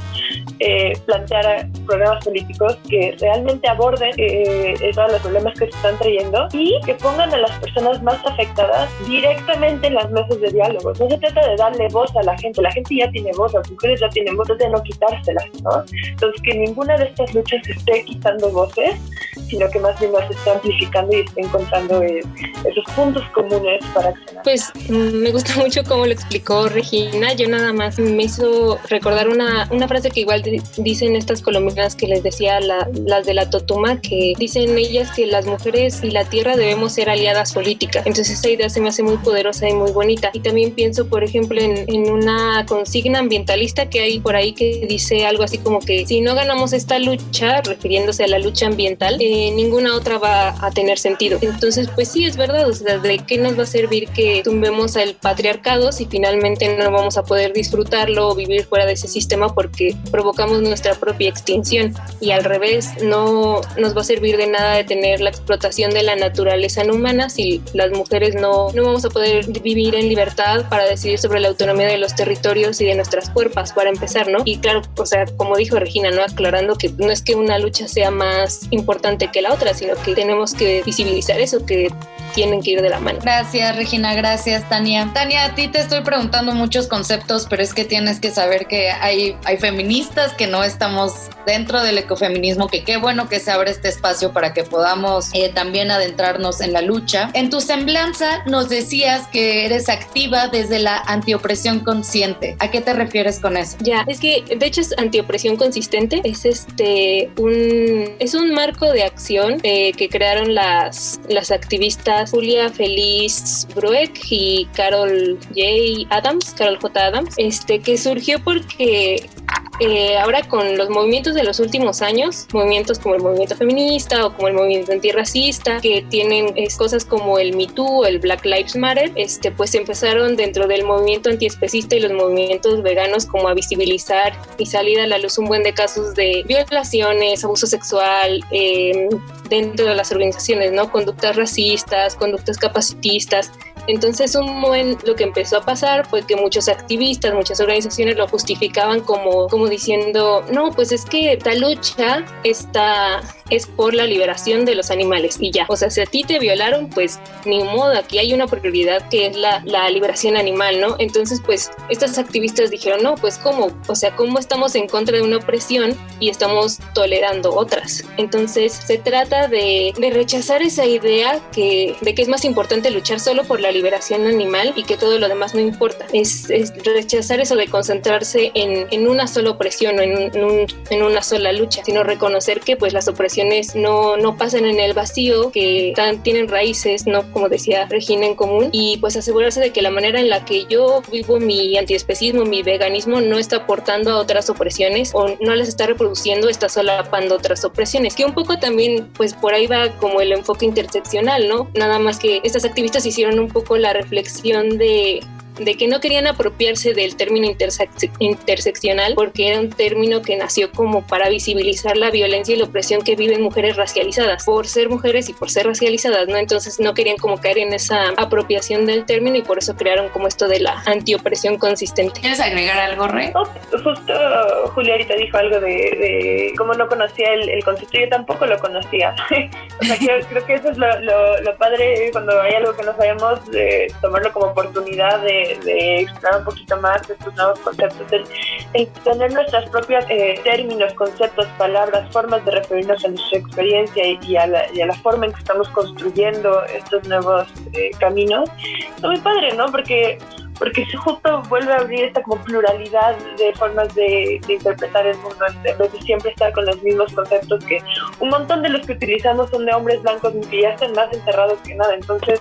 [0.60, 6.48] eh, plantear programas políticos que realmente aborden eh, todos los problemas que se están trayendo
[6.52, 10.92] y que pongan a las personas más afectadas directamente en las mesas de diálogo.
[10.98, 13.70] No se trata de darle voz a la gente, la gente ya tiene voz, las
[13.70, 15.84] mujeres ya tienen voz, de no quitárselas, ¿no?
[16.08, 18.94] Entonces, que ninguna de estas luchas esté quitando voces,
[19.48, 22.22] sino que más bien las esté amplificando y encontrando eh,
[22.64, 24.42] esos puntos comunes para accionar.
[24.44, 27.32] Pues mm, me gusta mucho cómo lo explicó Regina.
[27.34, 30.42] Yo nada más me hizo recordar una, una frase que igual
[30.76, 35.46] dicen estas colombianas que les decía las de la Totuma, que dicen ellas que las
[35.46, 38.06] mujeres y la tierra debemos ser aliadas políticas.
[38.06, 40.30] Entonces esa idea se me hace muy poderosa y muy bonita.
[40.32, 44.86] Y también pienso, por ejemplo, en, en una consigna ambientalista que hay por ahí que
[44.88, 49.16] dice algo así como que si no ganamos esta lucha, refiriéndose a la lucha ambiental,
[49.20, 51.38] eh, ninguna otra va a tener sentido.
[51.40, 52.68] Entonces, pues sí, es verdad.
[52.68, 56.90] O sea, ¿de qué nos va a servir que tumbemos al patriarcado si finalmente no
[56.90, 61.94] vamos a poder disfrutarlo o vivir fuera de ese sistema porque provocamos nuestra propia extinción?
[62.20, 66.02] Y al revés, no nos va a servir de nada de tener la explotación de
[66.02, 70.68] la naturaleza no humana si las mujeres no, no vamos a poder vivir en libertad
[70.68, 74.38] para decidir sobre la autonomía de los territorios y de nuestras cuerpas, para empezar, ¿no?
[74.44, 76.22] Y claro, o sea, como dijo Regina, ¿no?
[76.22, 80.14] Aclarando que no es que una lucha sea más importante que la otra, sino que
[80.14, 81.92] tenemos que visibilizar eso, que
[82.36, 83.18] tienen que ir de la mano.
[83.22, 85.10] Gracias, Regina, gracias, Tania.
[85.14, 88.90] Tania, a ti te estoy preguntando muchos conceptos, pero es que tienes que saber que
[88.90, 93.70] hay, hay feministas que no estamos dentro del ecofeminismo, que qué bueno que se abre
[93.70, 97.30] este espacio para que podamos eh, también adentrarnos en la lucha.
[97.32, 102.56] En tu semblanza nos decías que eres activa desde la antiopresión consciente.
[102.58, 103.78] ¿A qué te refieres con eso?
[103.80, 109.04] Ya, es que de hecho es antiopresión consistente, es este un es un marco de
[109.04, 116.06] acción eh, que crearon las las activistas Julia Feliz Brueck y Carol J.
[116.10, 117.06] Adams, Carol J.
[117.06, 119.28] Adams, este que surgió porque
[119.80, 124.34] eh, ahora con los movimientos de los últimos años, movimientos como el movimiento feminista o
[124.34, 129.12] como el movimiento antirracista, que tienen cosas como el Me Too, el Black Lives Matter,
[129.16, 134.66] este, pues empezaron dentro del movimiento antiespecista y los movimientos veganos como a visibilizar y
[134.66, 139.08] salir a la luz un buen de casos de violaciones, abuso sexual, eh,
[139.48, 140.90] dentro de las organizaciones, ¿no?
[140.90, 143.50] Conductas racistas, conductas capacitistas,
[143.86, 148.26] entonces, un buen, lo que empezó a pasar fue que muchos activistas, muchas organizaciones lo
[148.28, 154.64] justificaban como, como diciendo, no, pues es que esta lucha está, es por la liberación
[154.64, 155.66] de los animales y ya.
[155.68, 159.26] O sea, si a ti te violaron, pues ni modo, aquí hay una prioridad que
[159.26, 160.96] es la, la liberación animal, ¿no?
[160.98, 165.22] Entonces, pues estas activistas dijeron, no, pues cómo, o sea, cómo estamos en contra de
[165.22, 168.04] una opresión y estamos tolerando otras.
[168.16, 173.20] Entonces, se trata de, de rechazar esa idea que, de que es más importante luchar
[173.20, 176.06] solo por la liberación animal y que todo lo demás no importa.
[176.12, 176.48] Es,
[176.84, 180.32] rechazar eso de concentrarse en, en una sola opresión o en,
[180.90, 184.94] en, una sola lucha, sino reconocer que pues las opresiones no, no pasan en el
[184.94, 189.82] vacío, que tienen raíces, no como decía Regina en común, y pues asegurarse de que
[189.82, 194.18] la manera en la que yo vivo mi antiespecismo, mi veganismo, no está aportando a
[194.18, 199.08] otras opresiones o no las está reproduciendo, está solapando otras opresiones, que un poco también
[199.16, 201.68] pues por ahí va como el enfoque interseccional, ¿no?
[201.74, 205.22] Nada más que estas activistas hicieron un poco la reflexión de
[205.58, 207.46] de que no querían apropiarse del término
[208.18, 213.02] interseccional porque era un término que nació como para visibilizar la violencia y la opresión
[213.02, 216.36] que viven mujeres racializadas por ser mujeres y por ser racializadas, ¿no?
[216.36, 220.28] Entonces no querían como caer en esa apropiación del término y por eso crearon como
[220.28, 222.20] esto de la antiopresión consistente.
[222.20, 223.30] ¿Quieres agregar algo, Rey?
[223.34, 224.12] Oh, justo
[224.74, 229.14] Julia ahorita dijo algo de, de cómo no conocía el, concepto, yo tampoco lo conocía.
[229.80, 233.44] o sea, creo, que eso es lo, lo, padre cuando hay algo que no sabemos,
[233.50, 238.12] de tomarlo como oportunidad de de, explorar un poquito más estos nuevos conceptos,
[238.72, 244.36] el, tener nuestras propias eh, términos, conceptos, palabras, formas de referirnos a nuestra experiencia y,
[244.36, 248.48] a, la, forma en que estamos construyendo estos nuevos eh, caminos.
[248.96, 249.66] Es muy padre, ¿no?
[249.66, 250.18] Porque
[250.58, 255.78] porque justo vuelve a abrir esta como pluralidad de formas de, interpretar el mundo, en
[255.78, 257.78] vez de siempre estar con los mismos conceptos que
[258.20, 261.58] un montón de los que utilizamos son de hombres blancos que ya están más enterrados
[261.60, 262.40] que nada, entonces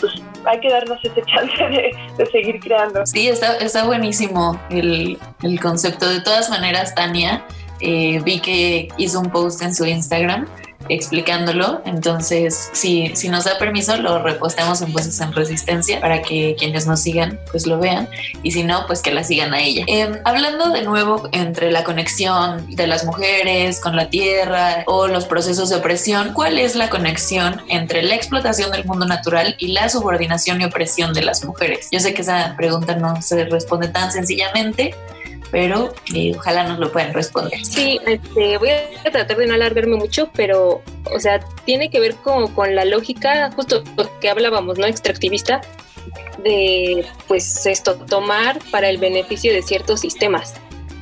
[0.00, 0.12] pues
[0.44, 3.04] hay que darnos ese chance de, seguir creando.
[3.06, 6.08] Sí, está, está buenísimo el, el concepto.
[6.08, 7.44] De todas maneras, Tania,
[7.80, 10.46] eh, vi que hizo un post en su Instagram
[10.88, 11.82] explicándolo.
[11.84, 16.86] Entonces, si, si nos da permiso, lo repostemos en Voces en Resistencia para que quienes
[16.86, 18.08] nos sigan pues lo vean
[18.42, 19.84] y si no, pues que la sigan a ella.
[19.86, 25.26] Em, hablando de nuevo entre la conexión de las mujeres con la tierra o los
[25.26, 29.88] procesos de opresión, ¿cuál es la conexión entre la explotación del mundo natural y la
[29.88, 31.88] subordinación y opresión de las mujeres?
[31.90, 34.94] Yo sé que esa pregunta no se responde tan sencillamente,
[35.50, 37.64] pero eh, ojalá nos lo puedan responder.
[37.64, 40.82] Sí, este, voy a tratar de no alargarme mucho, pero,
[41.12, 44.86] o sea, tiene que ver como con la lógica, justo lo que hablábamos, ¿no?
[44.86, 45.60] Extractivista,
[46.42, 50.54] de, pues, esto, tomar para el beneficio de ciertos sistemas.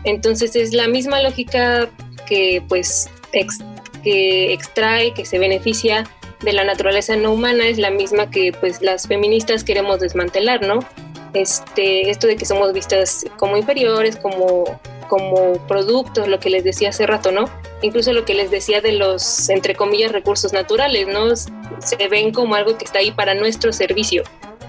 [0.04, 1.88] Entonces es la misma lógica
[2.26, 3.08] que, pues,
[4.02, 6.04] que extrae, que se beneficia
[6.42, 10.80] de la naturaleza no humana, es la misma que, pues, las feministas queremos desmantelar, ¿no?
[11.34, 14.64] Este, esto de que somos vistas como inferiores, como,
[15.08, 17.44] como productos, lo que les decía hace rato, ¿no?
[17.82, 21.34] Incluso lo que les decía de los, entre comillas, recursos naturales, ¿no?
[21.36, 24.22] Se ven como algo que está ahí para nuestro servicio,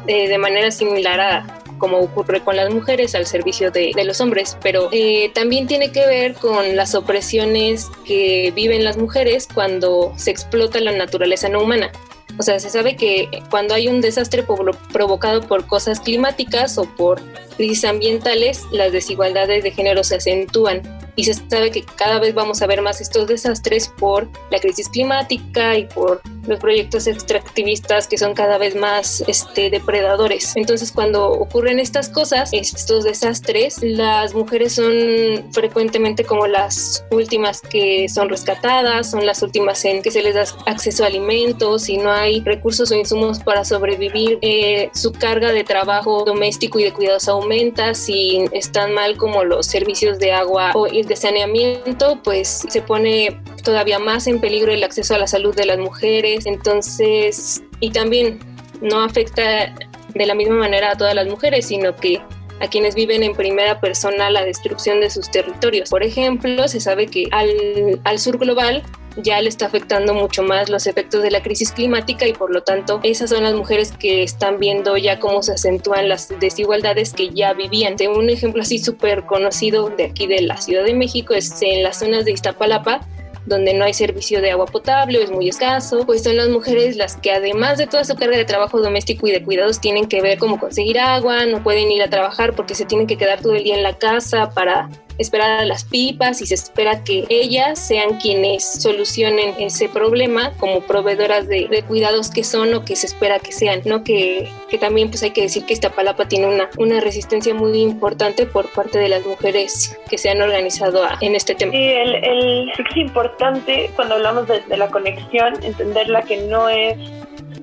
[0.07, 4.21] eh, de manera similar a como ocurre con las mujeres al servicio de, de los
[4.21, 10.13] hombres, pero eh, también tiene que ver con las opresiones que viven las mujeres cuando
[10.15, 11.91] se explota la naturaleza no humana.
[12.37, 14.45] O sea, se sabe que cuando hay un desastre
[14.91, 17.21] provocado por cosas climáticas o por
[17.55, 20.81] crisis ambientales, las desigualdades de género se acentúan.
[21.15, 24.89] Y se sabe que cada vez vamos a ver más estos desastres por la crisis
[24.89, 30.55] climática y por los proyectos extractivistas que son cada vez más este, depredadores.
[30.55, 38.07] Entonces, cuando ocurren estas cosas, estos desastres, las mujeres son frecuentemente como las últimas que
[38.09, 42.11] son rescatadas, son las últimas en que se les da acceso a alimentos, si no
[42.11, 47.27] hay recursos o insumos para sobrevivir, eh, su carga de trabajo doméstico y de cuidados
[47.27, 53.41] aumenta, si están mal como los servicios de agua o de saneamiento, pues se pone
[53.65, 56.45] todavía más en peligro el acceso a la salud de las mujeres.
[56.45, 58.39] Entonces, y también
[58.81, 59.75] no afecta
[60.13, 62.21] de la misma manera a todas las mujeres, sino que
[62.61, 65.89] a quienes viven en primera persona la destrucción de sus territorios.
[65.89, 68.81] Por ejemplo, se sabe que al, al sur global
[69.17, 72.63] ya le está afectando mucho más los efectos de la crisis climática y por lo
[72.63, 77.29] tanto esas son las mujeres que están viendo ya cómo se acentúan las desigualdades que
[77.29, 77.95] ya vivían.
[78.13, 81.99] Un ejemplo así súper conocido de aquí de la Ciudad de México es en las
[81.99, 83.01] zonas de Iztapalapa,
[83.45, 86.95] donde no hay servicio de agua potable o es muy escaso, pues son las mujeres
[86.95, 90.21] las que además de toda su carga de trabajo doméstico y de cuidados tienen que
[90.21, 93.53] ver cómo conseguir agua, no pueden ir a trabajar porque se tienen que quedar todo
[93.53, 97.79] el día en la casa para esperar a las pipas y se espera que ellas
[97.79, 103.39] sean quienes solucionen ese problema como proveedoras de, cuidados que son o que se espera
[103.39, 104.03] que sean, ¿no?
[104.03, 107.79] Que, que también pues hay que decir que esta palapa tiene una, una resistencia muy
[107.81, 111.71] importante por parte de las mujeres que se han organizado en este tema.
[111.71, 116.97] Sí, el, es importante cuando hablamos de, de la conexión, entenderla que no es,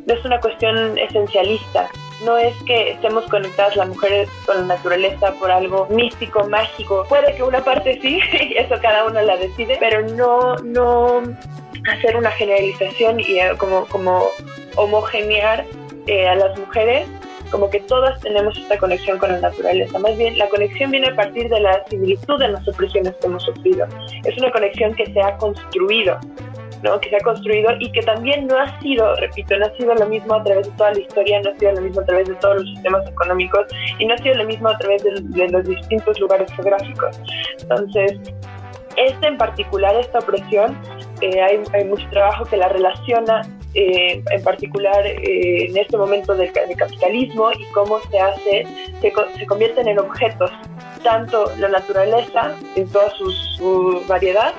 [0.07, 1.91] no es una cuestión esencialista,
[2.25, 7.05] no es que estemos conectadas las mujeres con la naturaleza por algo místico, mágico.
[7.09, 8.21] Puede que una parte sí,
[8.57, 11.23] eso cada uno la decide, pero no, no
[11.91, 14.29] hacer una generalización y eh, como, como
[14.77, 15.65] homogenear
[16.07, 17.07] eh, a las mujeres
[17.53, 19.99] como que todas tenemos esta conexión con la naturaleza.
[19.99, 23.43] Más bien, la conexión viene a partir de la similitud de las opresiones que hemos
[23.45, 23.87] sufrido.
[24.25, 26.19] Es una conexión que se ha construido
[27.01, 30.07] que se ha construido y que también no ha sido, repito, no ha sido lo
[30.07, 32.35] mismo a través de toda la historia, no ha sido lo mismo a través de
[32.37, 33.67] todos los sistemas económicos
[33.99, 37.21] y no ha sido lo mismo a través de, los distintos lugares geográficos.
[37.61, 38.19] Entonces,
[38.97, 40.77] este en particular, esta opresión,
[41.21, 43.43] eh, hay, mucho trabajo que la relaciona
[43.75, 48.67] eh, en particular eh, en este momento del, capitalismo y cómo se hace,
[49.01, 50.51] se, se, convierten en objetos,
[51.03, 54.53] tanto la naturaleza en toda su, su variedad,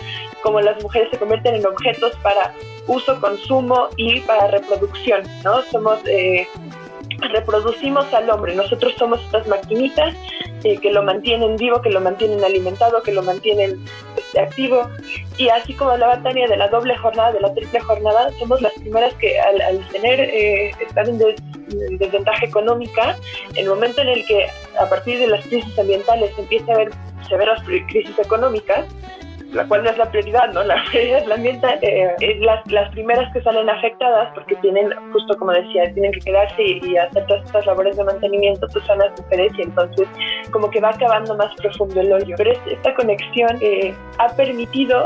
[0.44, 2.54] como las mujeres se convierten en objetos para
[2.88, 5.62] uso, consumo y para reproducción, ¿no?
[5.72, 6.46] Somos, eh,
[7.32, 10.14] reproducimos al hombre, nosotros somos estas maquinitas
[10.64, 13.84] eh, que lo mantienen vivo, que lo mantienen alimentado, que lo mantienen
[14.18, 14.90] este, activo.
[15.38, 18.74] Y así como hablaba Tania de la doble jornada, de la triple jornada, somos las
[18.74, 23.18] primeras que al, tener, eh, estar en, en, desventaja económica,
[23.56, 24.48] el momento en el que
[24.80, 26.92] a partir de las crisis ambientales empieza a haber
[27.30, 28.86] severas crisis económicas,
[29.54, 30.64] la cual no es la prioridad, ¿no?
[30.64, 34.90] La prioridad es la ambiental, eh, es las, las primeras que salen afectadas porque tienen,
[35.12, 39.00] justo como decía, tienen que quedarse y, hacer todas estas labores de mantenimiento, pues son
[39.00, 40.08] las mujeres y entonces
[40.52, 42.36] como que va acabando más profundo el hoyo.
[42.38, 45.06] Pero esta conexión eh, ha permitido,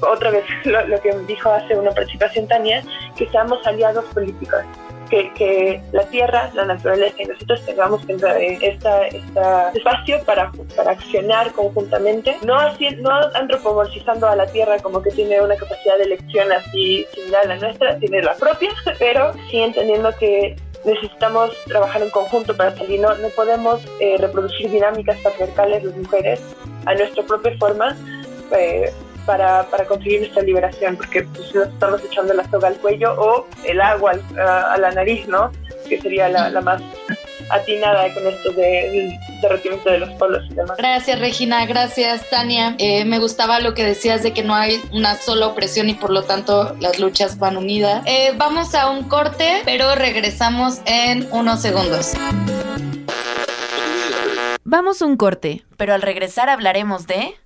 [0.00, 2.82] otra vez lo, lo que dijo hace una participación Tania,
[3.16, 4.64] que seamos aliados políticos
[5.14, 11.52] que, que la tierra, la naturaleza y nosotros tengamos esta, esta espacio para, para accionar
[11.52, 16.50] conjuntamente, no, así, no antropomorfizando a la tierra como que tiene una capacidad de elección
[16.50, 22.10] así similar a la nuestra, tiene la propia, pero sí entendiendo que necesitamos trabajar en
[22.10, 23.00] conjunto para salir.
[23.00, 26.40] No, no podemos eh, reproducir dinámicas patriarcales las mujeres
[26.86, 27.96] a nuestra propia forma
[28.52, 28.92] eh,
[29.26, 33.46] para, para, conseguir nuestra liberación, porque pues, nos estamos echando la soga al cuello o
[33.64, 35.50] el agua a, la nariz, ¿no?
[35.88, 36.82] Que sería la, la más
[37.50, 40.76] atinada con esto del derretimiento de los polos y demás.
[40.78, 42.74] Gracias Regina, gracias Tania.
[42.78, 46.10] Eh, me gustaba lo que decías de que no hay una sola opresión y por
[46.10, 48.02] lo tanto las luchas van unidas.
[48.06, 52.14] Eh, vamos a un corte, pero regresamos en unos segundos.
[54.66, 57.34] Vamos a un corte, pero al regresar hablaremos de...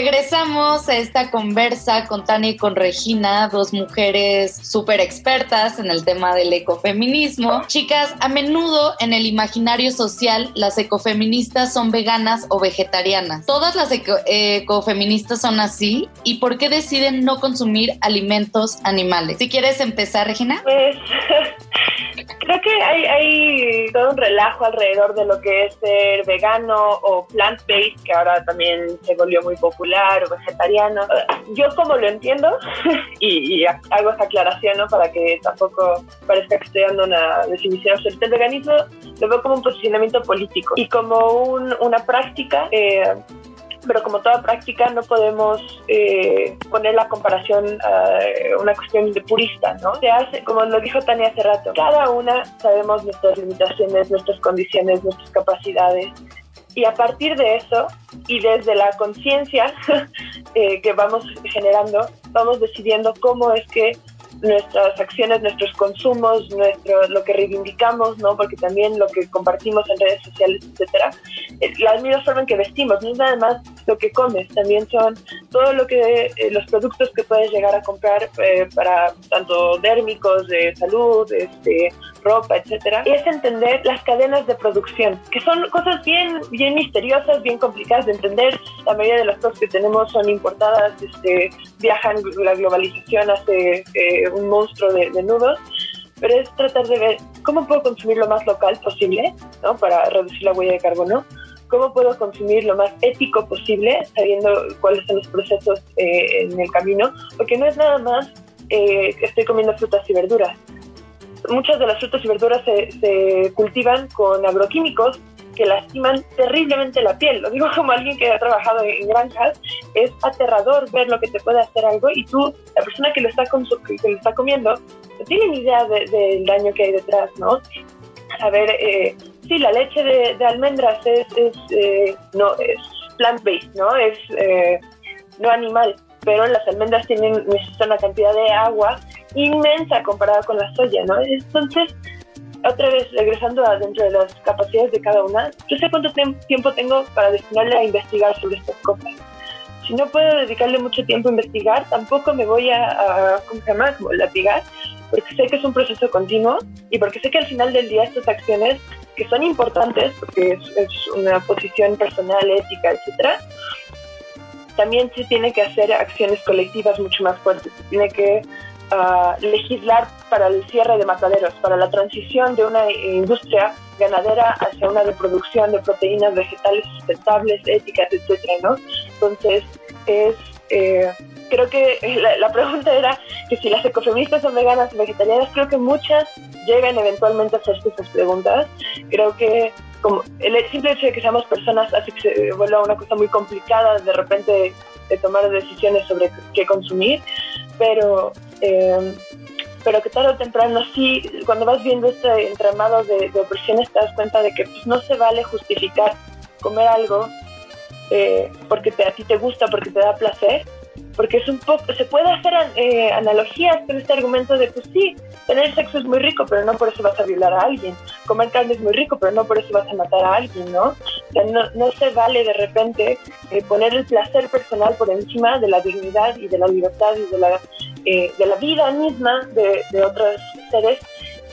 [0.00, 6.04] Regresamos a esta conversa con Tania y con Regina, dos mujeres súper expertas en el
[6.04, 7.62] tema del ecofeminismo.
[7.66, 13.44] Chicas, a menudo en el imaginario social las ecofeministas son veganas o vegetarianas.
[13.44, 16.08] ¿Todas las ecofeministas son así?
[16.22, 19.38] ¿Y por qué deciden no consumir alimentos animales?
[19.38, 20.60] Si quieres empezar, Regina.
[20.62, 20.96] Pues
[22.40, 27.26] creo que hay, hay todo un relajo alrededor de lo que es ser vegano o
[27.28, 31.02] plant-based, que ahora también se volvió muy popular o vegetariano.
[31.54, 32.58] Yo como lo entiendo,
[33.20, 34.86] y, hago esa aclaración ¿no?
[34.88, 38.72] para que tampoco parezca que estoy dando una definición absoluta, el veganismo
[39.20, 41.42] lo veo como un posicionamiento político y como
[41.80, 43.14] una práctica eh,
[43.88, 48.20] pero como toda práctica no podemos eh, poner la comparación a
[48.60, 49.94] una cuestión de purista, ¿no?
[49.96, 55.02] Se hace, como lo dijo Tania hace rato, cada una sabemos nuestras limitaciones, nuestras condiciones,
[55.02, 56.12] nuestras capacidades,
[56.74, 57.88] y a partir de eso
[58.28, 59.74] y desde la conciencia
[60.54, 63.96] eh, que vamos generando, vamos decidiendo cómo es que
[64.42, 68.36] nuestras acciones, nuestros consumos, nuestro, lo que reivindicamos, ¿no?
[68.36, 71.10] Porque también lo que compartimos en redes sociales, etcétera,
[71.60, 74.88] eh, la misma forma en que vestimos, no es nada más lo que comes, también
[74.88, 75.14] son
[75.50, 80.46] todo lo que, eh, los productos que puedes llegar a comprar eh, para tanto dérmicos,
[80.48, 81.92] de salud, este,
[82.22, 87.58] ropa, etcétera, es entender las cadenas de producción, que son cosas bien, bien misteriosas, bien
[87.58, 88.58] complicadas de entender.
[88.86, 91.50] La mayoría de las cosas que tenemos son importadas, este,
[91.80, 93.84] viajan, la globalización hace
[94.32, 95.58] un monstruo de, nudos,
[96.20, 99.76] pero es tratar de ver cómo puedo consumir lo más local posible, ¿no?
[99.76, 101.24] Para reducir la huella de carbono,
[101.68, 104.50] cómo puedo consumir lo más ético posible, sabiendo
[104.80, 108.32] cuáles son los procesos eh, en el camino, porque no es nada más
[108.70, 110.56] eh, estoy comiendo frutas y verduras.
[111.48, 115.20] Muchas de las frutas y verduras se, cultivan con agroquímicos
[115.54, 117.42] que lastiman terriblemente la piel.
[117.42, 119.60] Lo digo como alguien que ha trabajado en granjas,
[119.94, 123.28] es aterrador ver lo que te puede hacer algo y tú, la persona que lo
[123.28, 127.58] está, que lo está comiendo, no tiene ni idea del daño que hay detrás, ¿no?
[128.40, 131.26] A ver, eh, sí, la leche de, almendras es,
[131.70, 132.78] eh, no, es
[133.16, 133.96] plant-based, ¿no?
[133.96, 134.78] Es eh,
[135.40, 139.00] no animal, pero las almendras tienen, necesitan una cantidad de agua
[139.34, 141.20] inmensa comparada con la soya, ¿no?
[141.22, 141.94] Entonces,
[142.64, 146.12] otra vez regresando a dentro de las capacidades de cada una, yo sé cuánto
[146.46, 149.14] tiempo tengo para destinarle a investigar sobre estas cosas.
[149.86, 153.72] Si no puedo dedicarle mucho tiempo a investigar, tampoco me voy a, a ¿cómo se
[153.72, 153.92] llama?
[153.96, 154.62] Como latigar,
[155.10, 156.58] porque sé que es un proceso continuo
[156.90, 158.80] y porque sé que al final del día estas acciones,
[159.16, 163.38] que son importantes, porque es, es una posición personal, ética, etcétera,
[164.76, 167.72] también se tiene que hacer acciones colectivas mucho más fuertes.
[167.76, 168.42] Se tiene que
[169.40, 175.02] legislar para el cierre de mataderos, para la transición de una industria ganadera hacia una
[175.02, 178.76] reproducción de proteínas vegetales sustentables, éticas, etcétera, ¿no?
[179.14, 179.64] Entonces,
[180.06, 180.36] es,
[180.70, 181.10] eh,
[181.50, 181.98] creo que
[182.40, 183.18] la, pregunta era
[183.48, 186.28] que si las ecofeministas son veganas o vegetarianas, creo que muchas
[186.66, 188.66] llegan eventualmente a hacerse esas preguntas.
[189.10, 192.94] Creo que como el simple hecho de que seamos personas hace que se vuelva una
[192.94, 194.72] cosa muy complicada de repente
[195.08, 197.20] de tomar decisiones sobre qué consumir,
[197.78, 199.14] pero, eh,
[199.84, 204.12] pero que tarde o temprano sí, cuando vas viendo este entramado de, opresiones te das
[204.14, 206.14] cuenta de que pues, no se vale justificar
[206.60, 207.28] comer algo
[208.10, 210.66] eh, porque a ti te gusta, porque te da placer,
[211.18, 215.16] porque es un poco, se puede hacer eh, analogías con este argumento de, pues sí,
[215.48, 218.50] tener sexo es muy rico, pero no por eso vas a violar a alguien, comer
[218.50, 220.84] carne es muy rico, pero no por eso vas a matar a alguien, ¿no?
[220.90, 223.18] O sea, no, no se vale de repente
[223.50, 227.28] eh, poner el placer personal por encima de la dignidad y de la libertad y
[227.32, 227.60] de la,
[228.04, 230.40] eh, de la vida misma de, de otros
[230.70, 231.00] seres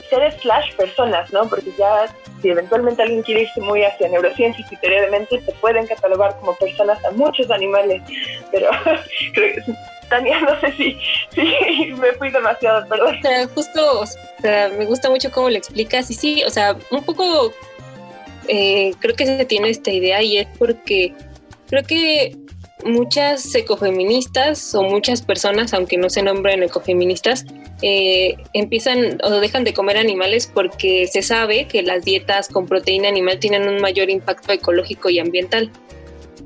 [0.08, 1.48] seres slash personas, ¿no?
[1.48, 2.06] Porque ya
[2.42, 6.36] si eventualmente alguien quiere irse muy hacia neurociencias y teoría de mente, se pueden catalogar
[6.40, 8.02] como personas a muchos animales,
[8.50, 8.70] pero
[9.34, 9.62] creo que
[10.08, 10.96] Tania, no sé si,
[11.94, 13.16] me fui demasiado, perdón.
[13.16, 14.06] O sea, justo, o
[14.40, 17.52] sea, me gusta mucho cómo le explicas y sí, o sea, un poco
[18.48, 21.12] eh, creo que se tiene esta idea y es porque
[21.68, 22.36] creo que
[22.84, 27.44] muchas ecofeministas o muchas personas, aunque no se nombren ecofeministas,
[27.82, 33.08] eh, empiezan o dejan de comer animales porque se sabe que las dietas con proteína
[33.08, 35.70] animal tienen un mayor impacto ecológico y ambiental.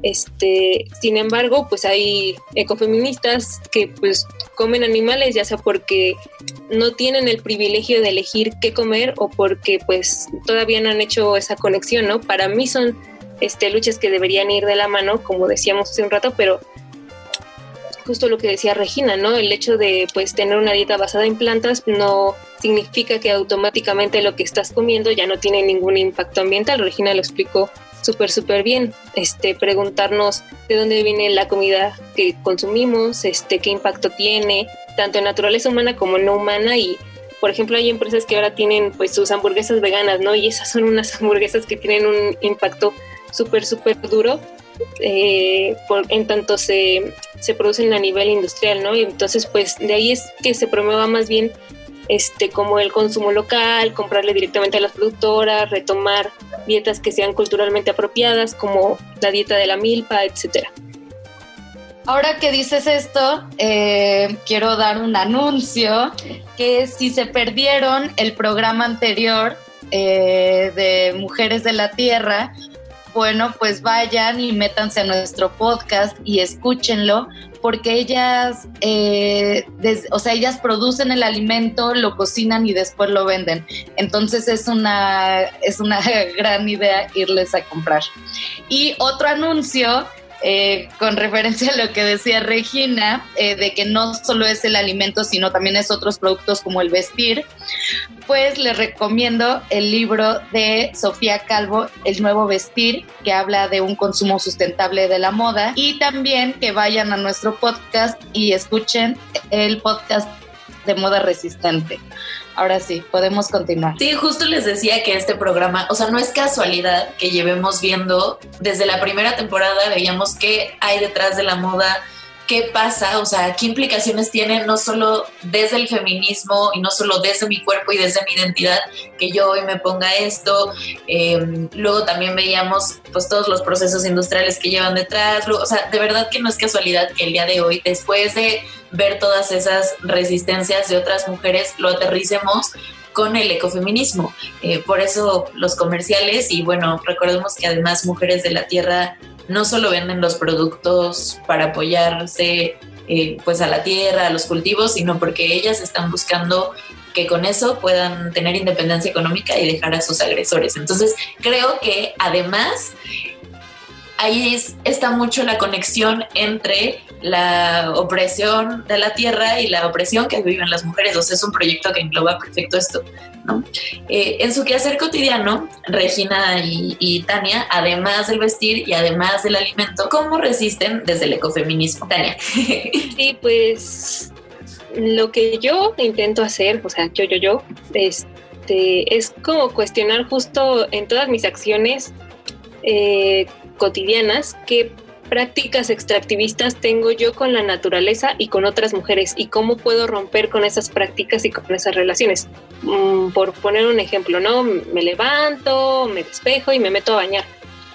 [0.02, 6.14] Este, sin embargo, pues hay ecofeministas que pues comen animales ya sea porque
[6.70, 11.36] no tienen el privilegio de elegir qué comer o porque pues todavía no han hecho
[11.36, 12.20] esa conexión, ¿no?
[12.20, 12.98] Para mí son
[13.40, 16.60] este, luchas que deberían ir de la mano, como decíamos hace un rato, pero
[18.06, 19.36] justo lo que decía Regina, ¿no?
[19.36, 24.36] El hecho de pues tener una dieta basada en plantas no significa que automáticamente lo
[24.36, 26.80] que estás comiendo ya no tiene ningún impacto ambiental.
[26.80, 27.70] Regina lo explicó
[28.02, 28.92] súper, súper bien.
[29.14, 35.24] Este, preguntarnos de dónde viene la comida que consumimos, este, qué impacto tiene, tanto en
[35.24, 36.96] naturaleza humana como no humana y
[37.40, 40.34] por ejemplo, hay empresas que ahora tienen pues sus hamburguesas veganas, ¿no?
[40.34, 42.92] Y esas son unas hamburguesas que tienen un impacto
[43.32, 44.40] súper, súper duro,
[45.00, 45.76] eh,
[46.08, 48.94] en tanto se, se producen a nivel industrial, ¿no?
[48.94, 51.52] Y entonces, pues de ahí es que se promueva más bien
[52.08, 56.30] este, como el consumo local, comprarle directamente a las productoras, retomar
[56.66, 60.72] dietas que sean culturalmente apropiadas, como la dieta de la milpa, etcétera.
[62.06, 66.10] Ahora que dices esto, eh, quiero dar un anuncio
[66.56, 69.56] que si se perdieron el programa anterior
[69.92, 72.54] eh, de Mujeres de la Tierra,
[73.14, 77.28] bueno, pues vayan y métanse a nuestro podcast y escúchenlo,
[77.60, 79.66] porque ellas, eh,
[80.10, 83.66] o sea, ellas producen el alimento, lo cocinan y después lo venden.
[83.96, 86.00] Entonces es una, es una
[86.36, 88.02] gran idea irles a comprar.
[88.68, 90.06] Y otro anuncio
[90.42, 94.76] eh, con referencia a lo que decía Regina, eh, de que no solo es el
[94.76, 97.44] alimento, sino también es otros productos como el vestir,
[98.26, 103.96] pues les recomiendo el libro de Sofía Calvo, El nuevo vestir, que habla de un
[103.96, 109.18] consumo sustentable de la moda, y también que vayan a nuestro podcast y escuchen
[109.50, 110.28] el podcast
[110.86, 112.00] de moda resistente
[112.56, 113.94] ahora sí, podemos continuar.
[113.98, 118.38] Sí, justo les decía que este programa, o sea, no es casualidad que llevemos viendo
[118.60, 122.02] desde la primera temporada, veíamos qué hay detrás de la moda,
[122.50, 127.20] qué pasa, o sea, qué implicaciones tiene no solo desde el feminismo y no solo
[127.20, 128.80] desde mi cuerpo y desde mi identidad,
[129.20, 130.72] que yo hoy me ponga esto.
[131.06, 135.46] Em, luego también veíamos pues todos los procesos industriales que llevan detrás.
[135.48, 138.64] o sea, de verdad que no es casualidad que el día de hoy, después de
[138.90, 142.72] ver todas esas resistencias de otras mujeres, lo aterricemos
[143.12, 144.34] con el ecofeminismo.
[144.62, 149.18] Eh, por eso los comerciales y bueno, recordemos que además Mujeres de la Tierra
[149.50, 152.76] no solo venden los productos para apoyarse
[153.08, 156.72] eh, pues a la tierra, a los cultivos, sino porque ellas están buscando
[157.12, 160.76] que con eso puedan tener independencia económica y dejar a sus agresores.
[160.76, 162.92] Entonces creo que además
[164.20, 170.42] ahí está mucho la conexión entre la opresión de la tierra y la opresión que
[170.42, 171.16] viven las mujeres.
[171.16, 173.02] O sea, es un proyecto que engloba perfecto esto.
[173.44, 173.64] ¿no?
[174.08, 180.08] Eh, en su quehacer cotidiano, Regina y, Tania, además del vestir y además del alimento,
[180.10, 182.06] ¿cómo resisten desde el ecofeminismo?
[182.06, 182.36] Tania.
[183.16, 184.32] Sí, pues
[184.94, 187.62] lo que yo intento hacer, o sea, yo, yo, yo,
[187.92, 192.12] este, es como cuestionar justo en todas mis acciones
[192.82, 193.46] eh,
[193.80, 194.92] cotidianas qué
[195.30, 200.50] prácticas extractivistas tengo yo con la naturaleza y con otras mujeres y cómo puedo romper
[200.50, 202.48] con esas prácticas y con esas relaciones.
[202.82, 204.64] Mm, por poner un ejemplo, ¿no?
[204.64, 207.44] Me levanto, me despejo y me meto a bañar.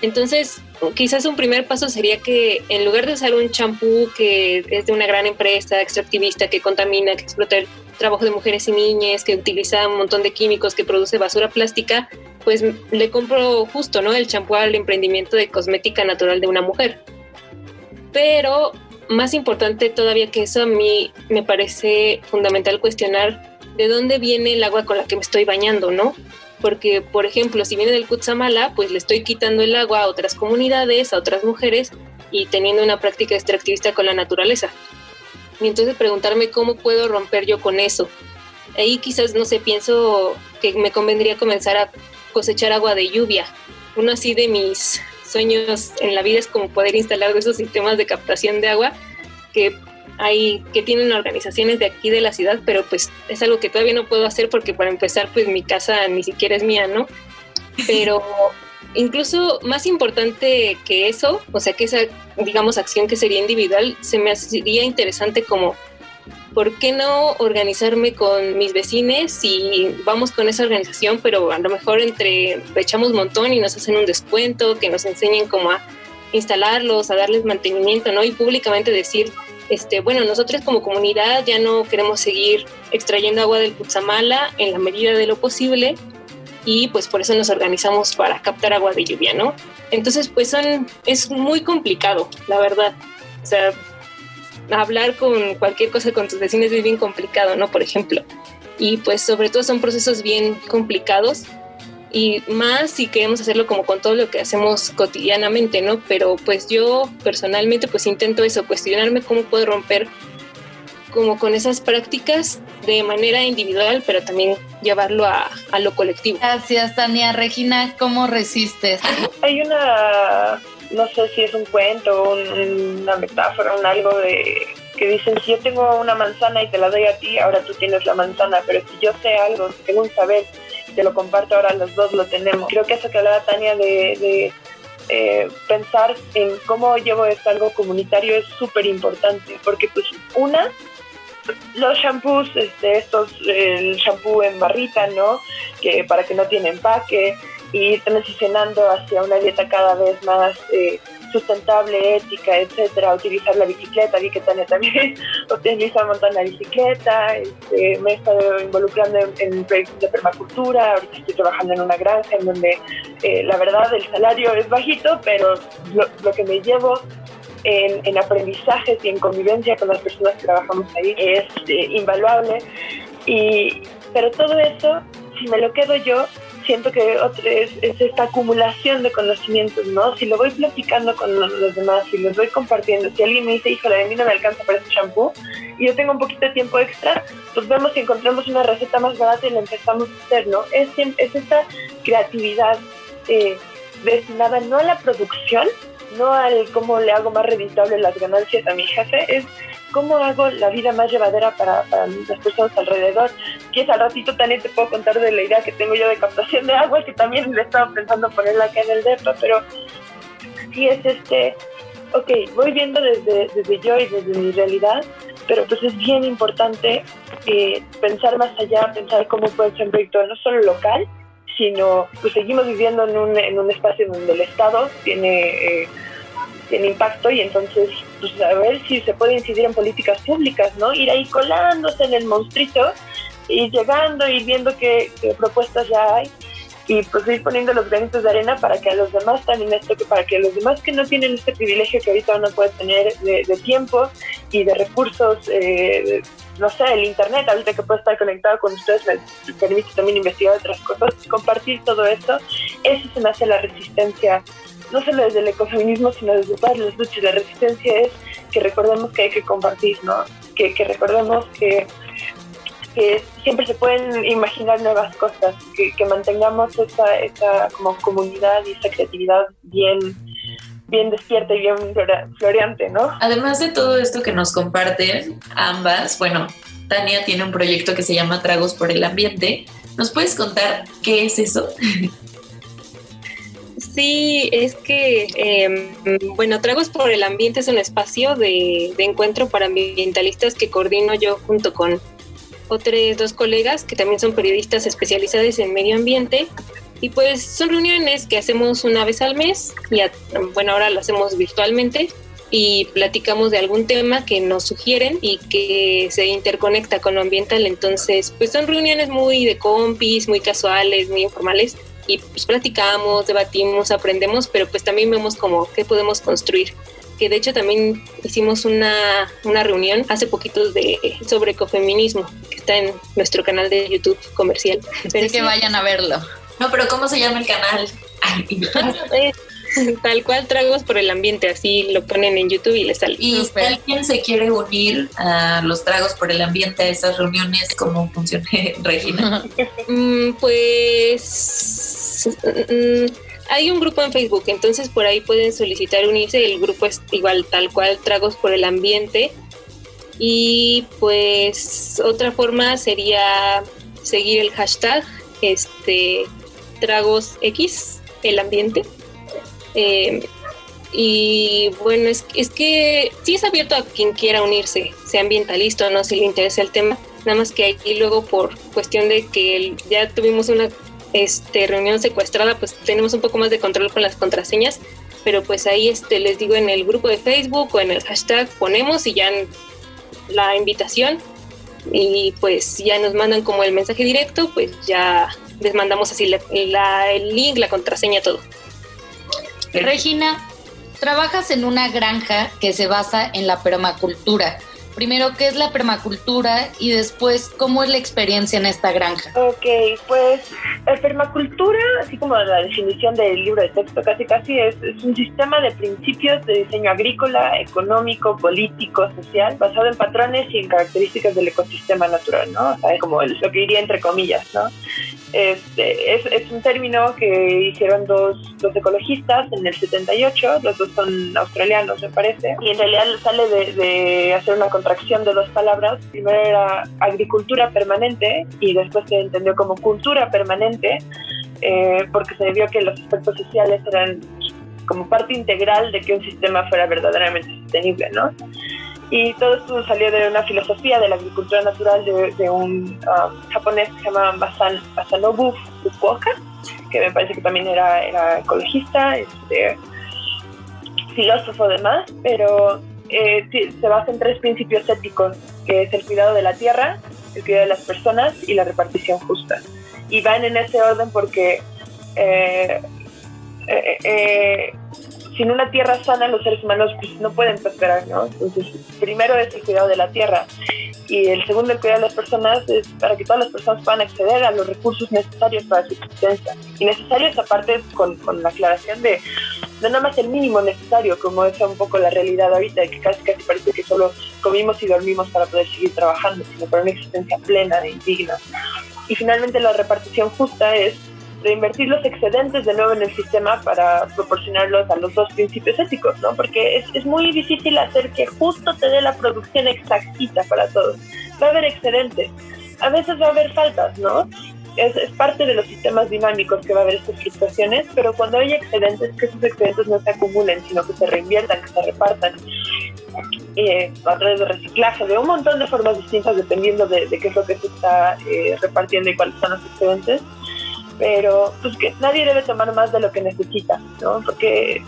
[0.02, 0.62] Entonces,
[0.94, 4.94] quizás un primer paso sería que en lugar de usar un champú que es de
[4.94, 7.68] una gran empresa extractivista que contamina, que explota el
[7.98, 12.10] trabajo de mujeres y niñas, que utiliza un montón de químicos, que produce basura plástica,
[12.46, 14.14] pues le compro justo, ¿no?
[14.14, 17.02] El champú al emprendimiento de cosmética natural de una mujer.
[18.14, 18.72] Pero
[19.10, 24.64] más importante todavía que eso, a mí me parece fundamental cuestionar de dónde viene el
[24.64, 26.16] agua con la que me estoy bañando, ¿no?
[26.62, 30.36] Porque, por ejemplo, si viene del Kutsamala, pues le estoy quitando el agua a otras
[30.36, 31.92] comunidades, a otras mujeres
[32.32, 34.70] y teniendo una práctica extractivista con la naturaleza.
[35.60, 38.08] Y entonces preguntarme cómo puedo romper yo con eso.
[38.78, 41.92] Ahí quizás, no sé, pienso que me convendría comenzar a
[42.36, 43.46] cosechar agua de lluvia.
[43.96, 48.06] Uno así de mis sueños en la vida es como poder instalar esos sistemas de
[48.06, 48.92] captación de agua
[49.54, 49.74] que
[50.18, 53.94] hay que tienen organizaciones de aquí de la ciudad, pero pues es algo que todavía
[53.94, 57.08] no puedo hacer porque para empezar pues mi casa ni siquiera es mía, ¿no?
[57.88, 58.22] Pero
[58.96, 62.00] incluso más importante que eso, o sea que esa
[62.38, 65.76] digamos acción que sería individual, se me haría interesante como
[66.56, 71.70] ¿por qué no organizarme con mis vecinos y vamos con esa organización, pero a lo
[71.70, 75.86] mejor entre echamos un montón y nos hacen un descuento, que nos enseñen cómo a
[76.32, 78.24] instalarlos, a darles mantenimiento, ¿no?
[78.24, 79.34] Y públicamente decir,
[79.70, 84.80] este, bueno, nosotros como comunidad ya no queremos seguir extrayendo agua del Cutzamala en la
[84.80, 85.96] medida de lo posible
[86.64, 89.54] y pues por eso nos organizamos para captar agua de lluvia, ¿no?
[89.92, 92.94] Entonces, pues son, es muy complicado, la verdad.
[93.44, 93.74] O sea,
[94.72, 97.70] hablar con cualquier cosa con tus vecinos es bien complicado, ¿no?
[97.70, 98.24] Por ejemplo.
[98.78, 101.44] Y pues sobre todo son procesos bien complicados
[102.12, 106.02] y más si queremos hacerlo como con todo lo que hacemos cotidianamente, ¿no?
[106.08, 110.08] Pero pues yo personalmente pues intento eso, cuestionarme cómo puedo romper
[111.12, 116.38] como con esas prácticas de manera individual, pero también llevarlo a, a lo colectivo.
[116.40, 117.32] Gracias, Tania.
[117.32, 119.00] Regina, ¿cómo resistes?
[119.42, 120.62] Hay una
[120.96, 124.68] no sé si es un cuento, una metáfora, un algo de
[124.98, 127.74] que dicen, si yo tengo una manzana y te la doy a ti, ahora tú
[127.74, 130.46] tienes la manzana, pero si yo sé algo, si tengo un saber,
[130.96, 132.70] te lo comparto, ahora los dos lo tenemos.
[132.70, 134.54] Creo que eso que hablaba Tania de,
[135.10, 140.72] eh, pensar en cómo llevo esto algo comunitario es súper importante, porque pues una,
[141.76, 145.42] los shampoos, este, estos, el shampoo en barrita, ¿no?
[145.82, 147.36] Que para que no tiene empaque,
[147.72, 151.00] y transicionando hacia una dieta cada vez más eh,
[151.32, 155.16] sustentable, ética, etcétera, utilizar la bicicleta, vi que Tania también
[155.52, 161.18] utiliza un montón la bicicleta, este, me he estado involucrando en, proyectos de permacultura, ahorita
[161.18, 162.78] estoy trabajando en una granja en donde
[163.24, 165.56] eh, la verdad el salario es bajito, pero
[165.94, 167.02] lo, que me llevo
[167.66, 172.60] en, en, aprendizajes y en convivencia con las personas que trabajamos ahí es eh, invaluable,
[173.26, 173.82] y,
[174.14, 175.02] pero todo eso,
[175.38, 176.26] si me lo quedo yo,
[176.66, 180.16] siento que es, es, esta acumulación de conocimientos, ¿no?
[180.18, 183.72] Si lo voy platicando con los, demás, si los voy compartiendo, si alguien me dice,
[183.72, 185.34] híjole, a mí no me alcanza para este shampoo
[185.78, 189.18] y yo tengo un poquito de tiempo extra, pues vemos si encontramos una receta más
[189.18, 190.62] barata y la empezamos a hacer, ¿no?
[190.72, 191.64] Es, es esta
[192.04, 192.78] creatividad
[193.28, 193.58] eh,
[194.04, 195.68] destinada no a la producción,
[196.18, 199.46] no al cómo le hago más reditable las ganancias a mi jefe, es
[199.92, 201.86] cómo hago la vida más llevadera para,
[202.28, 203.32] las personas alrededor.
[203.72, 206.18] Y es al ratito también te puedo contar de la idea que tengo yo de
[206.18, 209.62] captación de agua, que también le estaba pensando ponerla acá en el DEPA, pero
[210.74, 211.56] sí es este,
[212.14, 215.04] ok, voy viendo desde, desde yo y desde mi realidad,
[215.48, 217.04] pero pues es bien importante
[217.46, 221.08] eh, pensar más allá, pensar cómo puede ser un proyecto no solo local,
[221.58, 225.40] sino pues seguimos viviendo en un, en un espacio donde el Estado tiene...
[225.84, 225.88] Eh,
[226.70, 227.90] tiene impacto y entonces
[228.20, 230.94] pues a ver si se puede incidir en políticas públicas, ¿no?
[230.94, 232.92] Ir ahí colándose en el monstruito
[233.48, 236.32] y llegando y viendo qué, propuestas ya hay
[236.88, 239.96] y pues ir poniendo los granitos de arena para que a los demás también esto,
[239.96, 243.14] que para que los demás que no tienen este privilegio que ahorita uno puede tener
[243.20, 244.10] de, tiempo
[244.52, 246.22] y de recursos, eh,
[246.60, 250.58] no sé, el internet, ahorita que puede estar conectado con ustedes, me permite también investigar
[250.58, 252.38] otras cosas, compartir todo esto,
[252.84, 254.44] eso se me hace la resistencia
[254.92, 257.24] no solo desde el ecofeminismo, sino desde todas las luchas.
[257.24, 258.12] La resistencia es
[258.52, 260.24] que recordemos que hay que compartir, ¿no?
[260.56, 261.88] Que, que recordemos que,
[262.96, 268.72] que siempre se pueden imaginar nuevas cosas, que, que mantengamos esa, esa como comunidad y
[268.72, 270.00] esa creatividad bien,
[270.88, 271.76] bien despierta y bien
[272.40, 273.12] floreante, ¿no?
[273.20, 276.48] Además de todo esto que nos comparten ambas, bueno,
[276.88, 279.66] Tania tiene un proyecto que se llama Tragos por el Ambiente.
[279.98, 281.68] ¿Nos puedes contar qué es eso?
[283.78, 289.66] Sí, es que, em, bueno, Tragos por el Ambiente es un espacio de, encuentro para
[289.66, 292.02] ambientalistas que coordino yo junto con
[292.68, 296.48] otros dos colegas que también son periodistas especializados en medio ambiente.
[297.02, 300.00] Y pues son reuniones que hacemos una vez al mes, y
[300.54, 302.08] bueno, ahora lo hacemos virtualmente
[302.52, 307.66] y platicamos de algún tema que nos sugieren y que se interconecta con lo ambiental.
[307.66, 311.76] Entonces, pues son reuniones muy de compis, muy casuales, muy informales
[312.08, 316.74] y pues platicamos, debatimos, aprendemos, pero pues también vemos como qué podemos construir
[317.18, 322.78] que de hecho también hicimos una, una reunión hace poquito de, sobre ecofeminismo, que está
[322.78, 324.80] en nuestro canal de YouTube comercial.
[325.06, 326.20] Así que vayan a verlo.
[326.60, 327.90] No, pero ¿cómo se llama el canal?
[330.02, 333.18] Tal cual tragos por el ambiente, así lo ponen en YouTube y les sale.
[333.20, 337.76] Y si alguien se quiere unir a los tragos por el ambiente, a esas reuniones,
[337.76, 338.46] ¿cómo funciona,
[338.84, 339.44] Regina?
[339.88, 342.30] Mm, pues
[342.70, 343.06] mm,
[343.50, 346.44] hay un grupo en Facebook, entonces por ahí pueden solicitar unirse.
[346.46, 349.32] El grupo es igual, tal cual, Tragos por el Ambiente.
[350.18, 353.64] Y pues otra forma sería
[354.02, 355.04] seguir el hashtag
[355.42, 356.24] este
[356.80, 358.84] Tragos X, el ambiente.
[359.74, 360.26] Eh,
[360.92, 365.90] y bueno, es, es que sí es abierto a quien quiera unirse, sea ambientalista o
[365.90, 366.98] no, si le interesa el tema.
[367.26, 370.70] Nada más que ahí luego por cuestión de que ya tuvimos una
[371.16, 374.82] este, reunión secuestrada, pues tenemos un poco más de control con las contraseñas,
[375.24, 378.50] pero pues ahí este, les digo en el grupo de Facebook o en el hashtag
[378.60, 379.30] ponemos y ya
[380.28, 381.20] la invitación
[381.94, 385.30] y pues ya nos mandan como el mensaje directo, pues ya
[385.62, 388.40] les mandamos así el link, la contraseña, todo.
[389.72, 390.46] Regina,
[391.00, 394.58] trabajas en una granja que se basa en la permacultura
[394.96, 399.32] primero qué es la permacultura y después cómo es la experiencia en esta granja.
[399.36, 399.66] Ok,
[400.08, 400.52] pues
[400.86, 405.60] la permacultura, así como la definición del libro de texto casi casi, es, un sistema
[405.62, 411.50] de principios de diseño agrícola, económico, político, social, basado en patrones y en características del
[411.50, 412.78] ecosistema natural, ¿no?
[412.82, 414.70] O como lo que diría entre comillas, ¿no?
[415.34, 420.90] Este, es, es, un término que hicieron dos, dos, ecologistas en el 78, los dos
[420.96, 425.50] son australianos me parece, y en realidad sale de, de hacer una contracción de dos
[425.50, 431.00] palabras, primero era agricultura permanente y después se entendió como cultura permanente,
[431.62, 434.20] eh, porque se vio que los aspectos sociales eran
[434.86, 438.30] como parte integral de que un sistema fuera verdaderamente sostenible, ¿no?
[439.10, 443.90] Y todo esto salió de una filosofía de la agricultura natural de, un um, japonés
[443.90, 446.30] que se llama Masanobu Fukuoka,
[446.92, 449.78] que me parece que también era, era ecologista, este,
[451.16, 452.82] filósofo además, pero
[453.16, 457.00] eh, se basa en tres principios éticos, que es el cuidado de la tierra,
[457.34, 459.62] el cuidado de las personas y la repartición justa.
[460.10, 461.62] Y van en ese orden porque
[462.16, 462.82] eh,
[463.68, 464.74] eh,
[465.38, 468.26] sin una tierra sana los seres humanos pues, no pueden prosperar, ¿no?
[468.26, 468.68] Entonces,
[469.00, 470.46] primero es el cuidado de la tierra
[471.08, 474.02] y el segundo el cuidado de las personas es para que todas las personas puedan
[474.02, 476.56] acceder a los recursos necesarios para su existencia.
[476.80, 479.20] Y necesarios aparte con, con la aclaración de
[479.82, 483.22] no nada más el mínimo necesario, como es un poco la realidad ahorita, que casi
[483.24, 487.38] casi parece que solo comimos y dormimos para poder seguir trabajando, sino para una existencia
[487.40, 488.36] plena e indigna.
[489.08, 490.96] Y finalmente la repartición justa es
[491.44, 496.20] reinvertir los excedentes de nuevo en el sistema para proporcionarlos a los dos principios éticos,
[496.22, 496.36] ¿no?
[496.36, 500.98] Porque es, es muy difícil hacer que justo te dé la producción exactita para todos.
[501.42, 502.32] Va a haber excedentes,
[502.80, 504.28] a veces va a haber faltas, ¿no?
[504.78, 508.40] Es, es, parte de los sistemas dinámicos que va a haber estas fluctuaciones, pero cuando
[508.40, 512.34] hay excedentes, que esos excedentes no se acumulen, sino que se reinviertan, que se repartan
[513.56, 517.36] eh, a través de reciclaje, de un montón de formas distintas dependiendo de, qué es
[517.36, 520.22] lo que se está eh, repartiendo y cuáles son los excedentes
[520.98, 524.22] pero pues que nadie debe tomar más de lo que necesita, ¿no?
[524.22, 524.82] Porque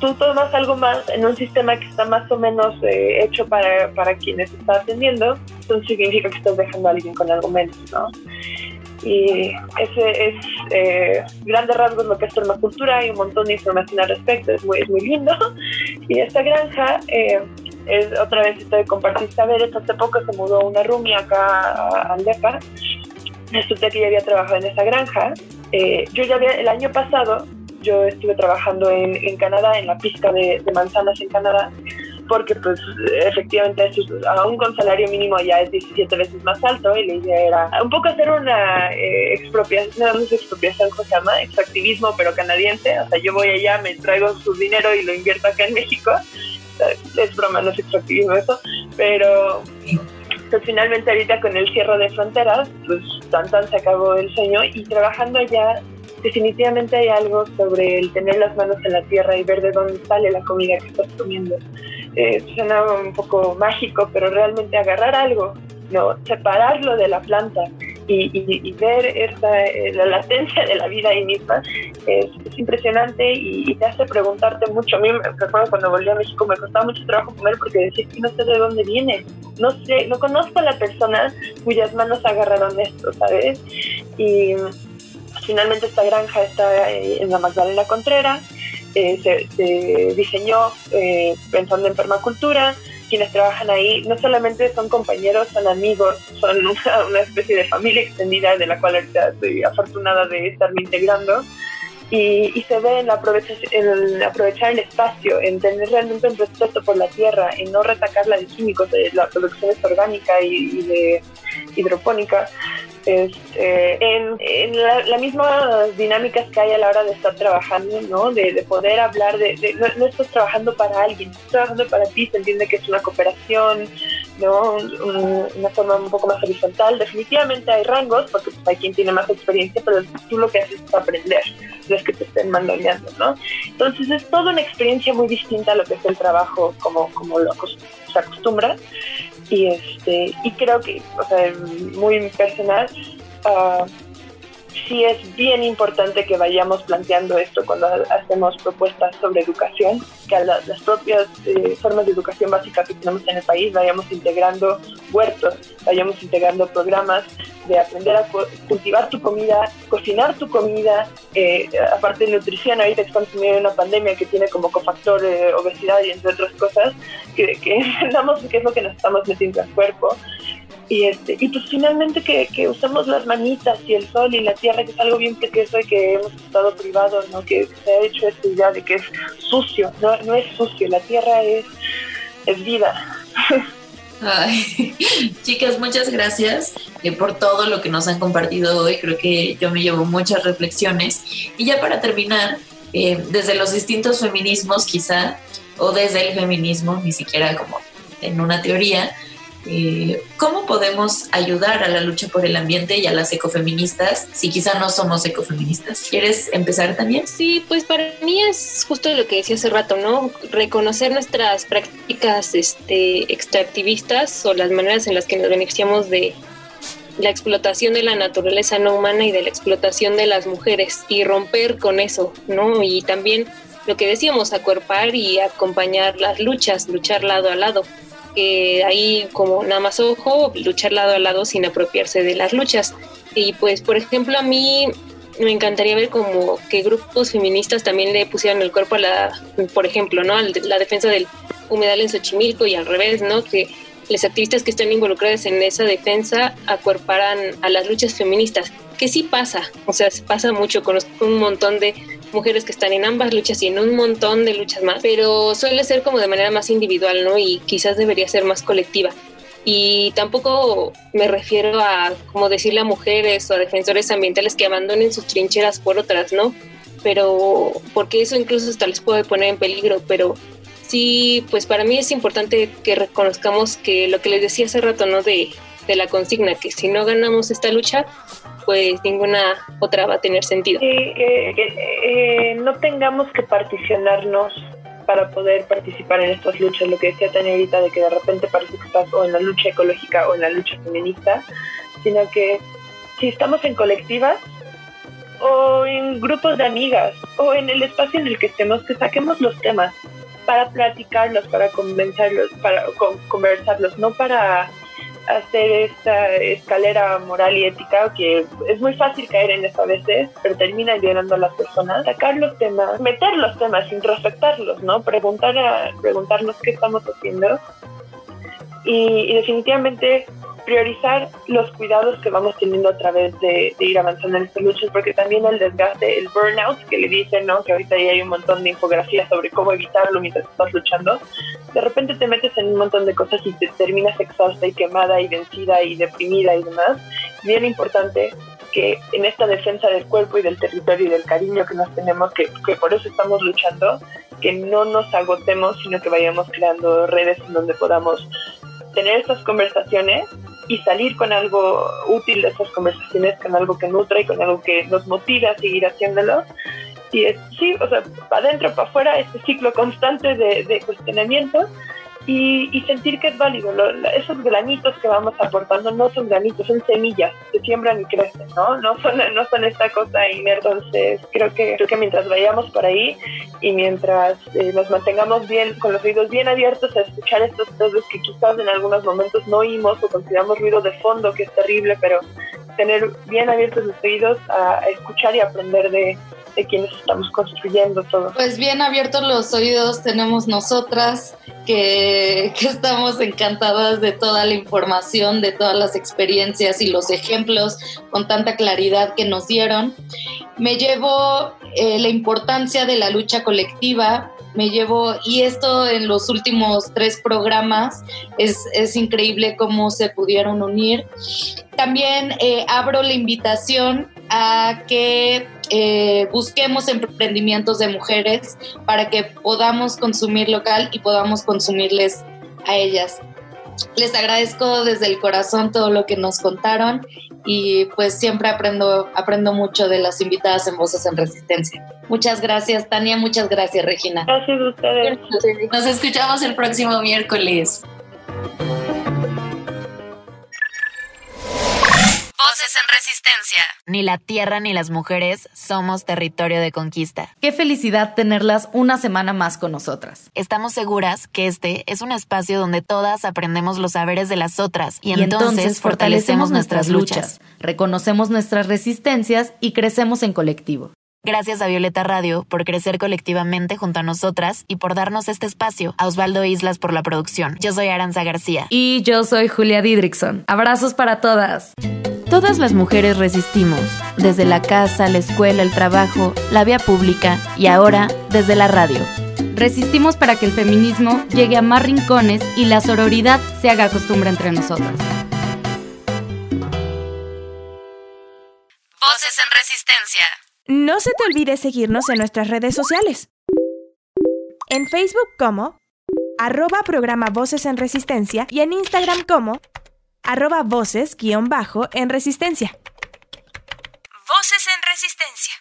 [0.00, 3.90] tú tomas algo más en un sistema que está más o menos eh, hecho para,
[3.92, 8.08] para quienes está atendiendo, entonces significa que estás dejando a alguien con algo menos, ¿no?
[9.04, 14.00] Y ese es eh, grandes rasgos lo que es permacultura, hay un montón de información
[14.00, 15.32] al respecto, es muy, es muy lindo.
[16.08, 17.40] Y esta granja, eh,
[17.86, 22.12] es, otra vez estoy de compartir saberes, hace poco se mudó una rumia acá a
[22.12, 22.58] Andepa
[23.54, 25.32] resulta que ya había trabajado en esa granja.
[25.72, 27.46] Eh, yo ya había, el año pasado,
[27.80, 31.70] yo estuve trabajando en, en Canadá, en la pizca de, manzanas en Canadá,
[32.28, 32.80] porque pues
[33.26, 33.90] efectivamente
[34.38, 37.90] aún con salario mínimo ya es 17 veces más alto y la idea era un
[37.90, 41.42] poco hacer una eh, expropiación, no es expropiación, ¿cómo se llama?
[41.42, 45.48] Extractivismo, pero canadiense, o sea, yo voy allá, me traigo su dinero y lo invierto
[45.48, 46.12] acá en México,
[47.16, 48.58] es broma, no es extractivismo eso,
[48.96, 49.62] pero
[50.64, 54.84] finalmente ahorita con el cierre de fronteras, pues tan tan se acabó el sueño y
[54.84, 55.82] trabajando allá
[56.24, 60.00] definitivamente hay algo sobre el tener las manos en la tierra y ver de dónde
[60.06, 61.56] sale la comida que estás comiendo.
[62.16, 65.54] Eh, suena un poco mágico, pero realmente agarrar algo,
[65.90, 67.62] no separarlo de la planta
[68.06, 71.62] y, ver esta, eh, la latencia de la vida ahí misma
[72.06, 74.96] es, impresionante y, te hace preguntarte mucho.
[74.96, 78.06] A mí me recuerdo cuando volví a México me costaba mucho trabajo comer porque decía
[78.08, 79.24] que no sé de dónde viene,
[79.58, 81.32] no sé, no conozco a la persona
[81.64, 83.60] cuyas manos agarraron esto, ¿sabes?
[84.18, 84.54] Y
[85.42, 88.42] finalmente esta granja está eh, en la Magdalena Contreras,
[88.94, 92.74] eh, se, diseñó eh, pensando en permacultura,
[93.08, 96.56] quienes trabajan ahí no solamente son compañeros, son amigos, son
[97.08, 101.42] una, especie de familia extendida de la cual estoy afortunada de estarme integrando.
[102.10, 107.08] Y, se ve en, en aprovechar el espacio, en tener realmente un respeto por la
[107.08, 111.22] tierra, en no retacarla de químicos, de la producción es orgánica y de
[111.74, 112.48] hidropónica,
[113.06, 118.32] este, en, las mismas dinámicas que hay a la hora de estar trabajando, ¿no?
[118.32, 122.66] De, poder hablar de, no, estás trabajando para alguien, estás trabajando para ti, se entiende
[122.66, 123.88] que es una cooperación,
[124.38, 124.76] ¿no?
[125.54, 126.98] una forma un poco más horizontal.
[126.98, 130.80] Definitivamente hay rangos, porque pues, hay quien tiene más experiencia, pero tú lo que haces
[130.80, 131.42] es aprender,
[131.88, 133.34] no es que te estén mandoneando, ¿no?
[133.66, 137.38] Entonces es toda una experiencia muy distinta a lo que es el trabajo como, como
[137.38, 137.52] lo
[138.14, 138.76] acostumbra
[139.54, 141.52] y este y creo que o sea
[141.94, 142.86] muy personal
[143.44, 143.86] uh,
[144.86, 150.44] sí es bien importante que vayamos planteando esto cuando hacemos propuestas sobre educación, que a
[150.44, 154.80] las propias eh, formas de educación básica que tenemos en el país vayamos integrando
[155.12, 155.54] huertos,
[155.84, 157.24] vayamos integrando programas
[157.66, 158.26] de aprender a
[158.68, 164.14] cultivar tu comida, cocinar tu comida, eh, aparte de nutrición, ahorita estamos en una pandemia
[164.16, 166.92] que tiene como cofactor eh, obesidad y entre otras cosas,
[167.34, 170.16] que, que entendamos qué es lo que nos estamos metiendo al cuerpo
[170.88, 174.54] y este y pues finalmente que, que, usemos las manitas y el sol y la
[174.54, 178.00] tierra que es algo bien precioso y que hemos estado privados no que se ha
[178.02, 179.02] hecho esta idea de que es
[179.38, 181.64] sucio no, no es sucio la tierra es
[182.46, 182.94] es vida
[184.26, 184.94] Ay,
[185.42, 186.72] chicas, muchas gracias
[187.02, 188.98] eh, por todo lo que nos han compartido hoy.
[188.98, 191.22] Creo que yo me llevo muchas reflexiones.
[191.58, 192.58] Y ya para terminar,
[192.92, 195.38] eh, desde los distintos feminismos quizá,
[195.76, 197.80] o desde el feminismo, ni siquiera como
[198.22, 199.14] en una teoría,
[199.66, 204.50] eh, ¿cómo podemos ayudar a la lucha por el ambiente y a las ecofeministas si
[204.50, 206.06] quizá no somos ecofeministas?
[206.10, 207.26] ¿Quieres empezar también?
[207.26, 210.30] Sí, pues para mí es justo lo que decía hace rato, ¿no?
[210.50, 216.34] Reconocer nuestras prácticas este, extractivistas o las maneras en las que nos beneficiamos de
[217.18, 221.24] la explotación de la naturaleza no humana y de la explotación de las mujeres y
[221.24, 222.82] romper con eso, ¿no?
[222.82, 223.46] Y también
[223.86, 227.84] lo que decíamos, acuerpar y acompañar las luchas, luchar lado a lado
[228.36, 232.94] ahí como nada más ojo, luchar lado a lado sin apropiarse de las luchas.
[233.34, 234.88] Y pues, por ejemplo, a mí
[235.40, 239.86] me encantaría ver como que grupos feministas también le pusieran el cuerpo a la, por
[239.86, 240.40] ejemplo, ¿no?
[240.40, 241.26] la defensa del
[241.68, 243.42] humedal en Xochimilco y al revés, ¿no?
[243.42, 243.68] Que
[244.08, 249.22] los activistas que están involucrados en esa defensa acuerparan a las luchas feministas, que sí
[249.22, 251.94] pasa, o sea, pasa mucho, conozco un montón de
[252.32, 255.84] mujeres que están en ambas luchas y en un montón de luchas más, pero suele
[255.84, 257.38] ser como de manera más individual, ¿no?
[257.38, 259.10] Y quizás debería ser más colectiva.
[259.64, 265.12] Y tampoco me refiero a como decirle a mujeres o a defensores ambientales que abandonen
[265.12, 266.54] sus trincheras por otras, ¿no?
[267.02, 270.34] Pero porque eso incluso hasta les puede poner en peligro, pero
[270.86, 275.06] sí, pues para mí es importante que reconozcamos que lo que les decía hace rato,
[275.06, 275.22] ¿no?
[275.22, 275.50] De,
[275.86, 278.06] de la consigna, que si no ganamos esta lucha,
[278.64, 280.80] pues ninguna otra va a tener sentido.
[280.80, 281.54] Sí, que,
[282.02, 284.52] eh, no tengamos que particionarnos
[285.06, 288.46] para poder participar en estas luchas, lo que decía Tania ahorita de que de repente
[288.50, 291.42] parece que estás o en la lucha ecológica o en la lucha feminista,
[292.02, 292.58] sino que
[293.20, 294.38] si estamos en colectivas
[295.40, 299.40] o en grupos de amigas o en el espacio en el que estemos, que saquemos
[299.42, 299.94] los temas
[300.46, 302.84] para platicarlos, para convencerlos, para
[303.28, 304.70] conversarlos, no para
[305.26, 310.28] hacer esta escalera moral y ética que es muy fácil caer en eso a veces,
[310.42, 315.02] pero termina llenando a las personas, sacar los temas, meter los temas, introspectarlos, ¿no?
[315.02, 317.58] Preguntar a, preguntarnos qué estamos haciendo
[318.84, 320.26] y, y definitivamente
[320.64, 325.12] priorizar los cuidados que vamos teniendo a través de, ir avanzando en estas luchas, porque
[325.12, 327.62] también el desgaste, el burnout que le dicen, ¿no?
[327.62, 331.18] que ahorita ya hay un montón de infografías sobre cómo evitarlo mientras estás luchando,
[331.72, 335.20] de repente te metes en un montón de cosas y te terminas exhausta y quemada
[335.20, 336.98] y vencida y deprimida y demás.
[337.42, 338.30] Bien importante
[338.72, 342.32] que en esta defensa del cuerpo y del territorio y del cariño que nos tenemos,
[342.32, 344.00] que, que por eso estamos luchando,
[344.40, 348.28] que no nos agotemos, sino que vayamos creando redes en donde podamos
[348.94, 350.24] tener estas conversaciones
[350.68, 354.62] y salir con algo útil de esas conversaciones, con algo que nutra y con algo
[354.62, 356.44] que nos motive a seguir haciéndolo.
[357.12, 361.68] Y es, sí, o sea, para adentro, para afuera, este ciclo constante de, de cuestionamiento
[362.26, 363.72] y, sentir que es válido.
[364.16, 368.80] esos granitos que vamos aportando no son granitos, son semillas que siembran y crecen, ¿no?
[368.80, 370.68] No son, no son esta cosa inerte.
[370.68, 373.16] Entonces, creo que, creo que mientras vayamos por ahí
[373.60, 378.04] y mientras eh, nos mantengamos bien, con los oídos bien abiertos a escuchar estos ruidos
[378.10, 381.98] que quizás en algunos momentos no oímos o consideramos ruido de fondo, que es terrible,
[382.00, 382.20] pero
[382.76, 386.16] tener bien abiertos los oídos a, escuchar y aprender de,
[386.56, 388.32] de quienes estamos construyendo todo.
[388.34, 391.36] Pues bien abiertos los oídos tenemos nosotras,
[391.66, 397.78] que, que, estamos encantadas de toda la información, de todas las experiencias y los ejemplos
[398.10, 399.94] con tanta claridad que nos dieron.
[400.58, 406.28] Me llevo eh, la importancia de la lucha colectiva, me llevo, y esto en los
[406.28, 408.02] últimos tres programas,
[408.38, 411.06] es, es increíble cómo se pudieron unir.
[411.76, 419.96] También eh, abro la invitación a que eh, busquemos emprendimientos de mujeres para que podamos
[419.96, 422.24] consumir local y podamos consumirles
[422.66, 423.20] a ellas.
[423.96, 427.06] Les agradezco desde el corazón todo lo que nos contaron
[427.44, 431.84] y pues siempre aprendo, aprendo mucho de las invitadas en Voces en Resistencia.
[432.08, 434.24] Muchas gracias Tania, muchas gracias Regina.
[434.26, 435.18] Gracias a ustedes.
[435.72, 437.82] Nos escuchamos el próximo miércoles.
[442.54, 443.64] Voces en resistencia.
[443.86, 447.34] Ni la tierra ni las mujeres somos territorio de conquista.
[447.40, 450.30] Qué felicidad tenerlas una semana más con nosotras.
[450.34, 454.98] Estamos seguras que este es un espacio donde todas aprendemos los saberes de las otras
[455.02, 460.92] y, entonces, fortalecemos nuestras luchas, reconocemos nuestras resistencias y crecemos en colectivo.
[461.26, 465.94] Gracias a Violeta Radio por crecer colectivamente junto a nosotras y por darnos este espacio.
[465.96, 467.56] A Osvaldo Islas por la producción.
[467.60, 468.66] Yo soy Aranza García.
[468.68, 470.44] Y yo soy Julia Didrickson.
[470.48, 471.72] Abrazos para todas.
[472.28, 473.80] Todas las mujeres resistimos,
[474.18, 479.00] desde la casa, la escuela, el trabajo, la vía pública y ahora desde la radio.
[479.54, 484.28] Resistimos para que el feminismo llegue a más rincones y la sororidad se haga costumbre
[484.28, 484.92] entre nosotras.
[489.00, 490.26] Voces en resistencia.
[490.66, 493.28] No se te olvide seguirnos en nuestras redes sociales.
[494.70, 495.78] En Facebook como
[496.38, 499.60] arroba programa Voces en Resistencia y en Instagram como
[500.22, 502.78] arroba voces guion bajo en Resistencia.
[504.26, 505.54] Voces en Resistencia.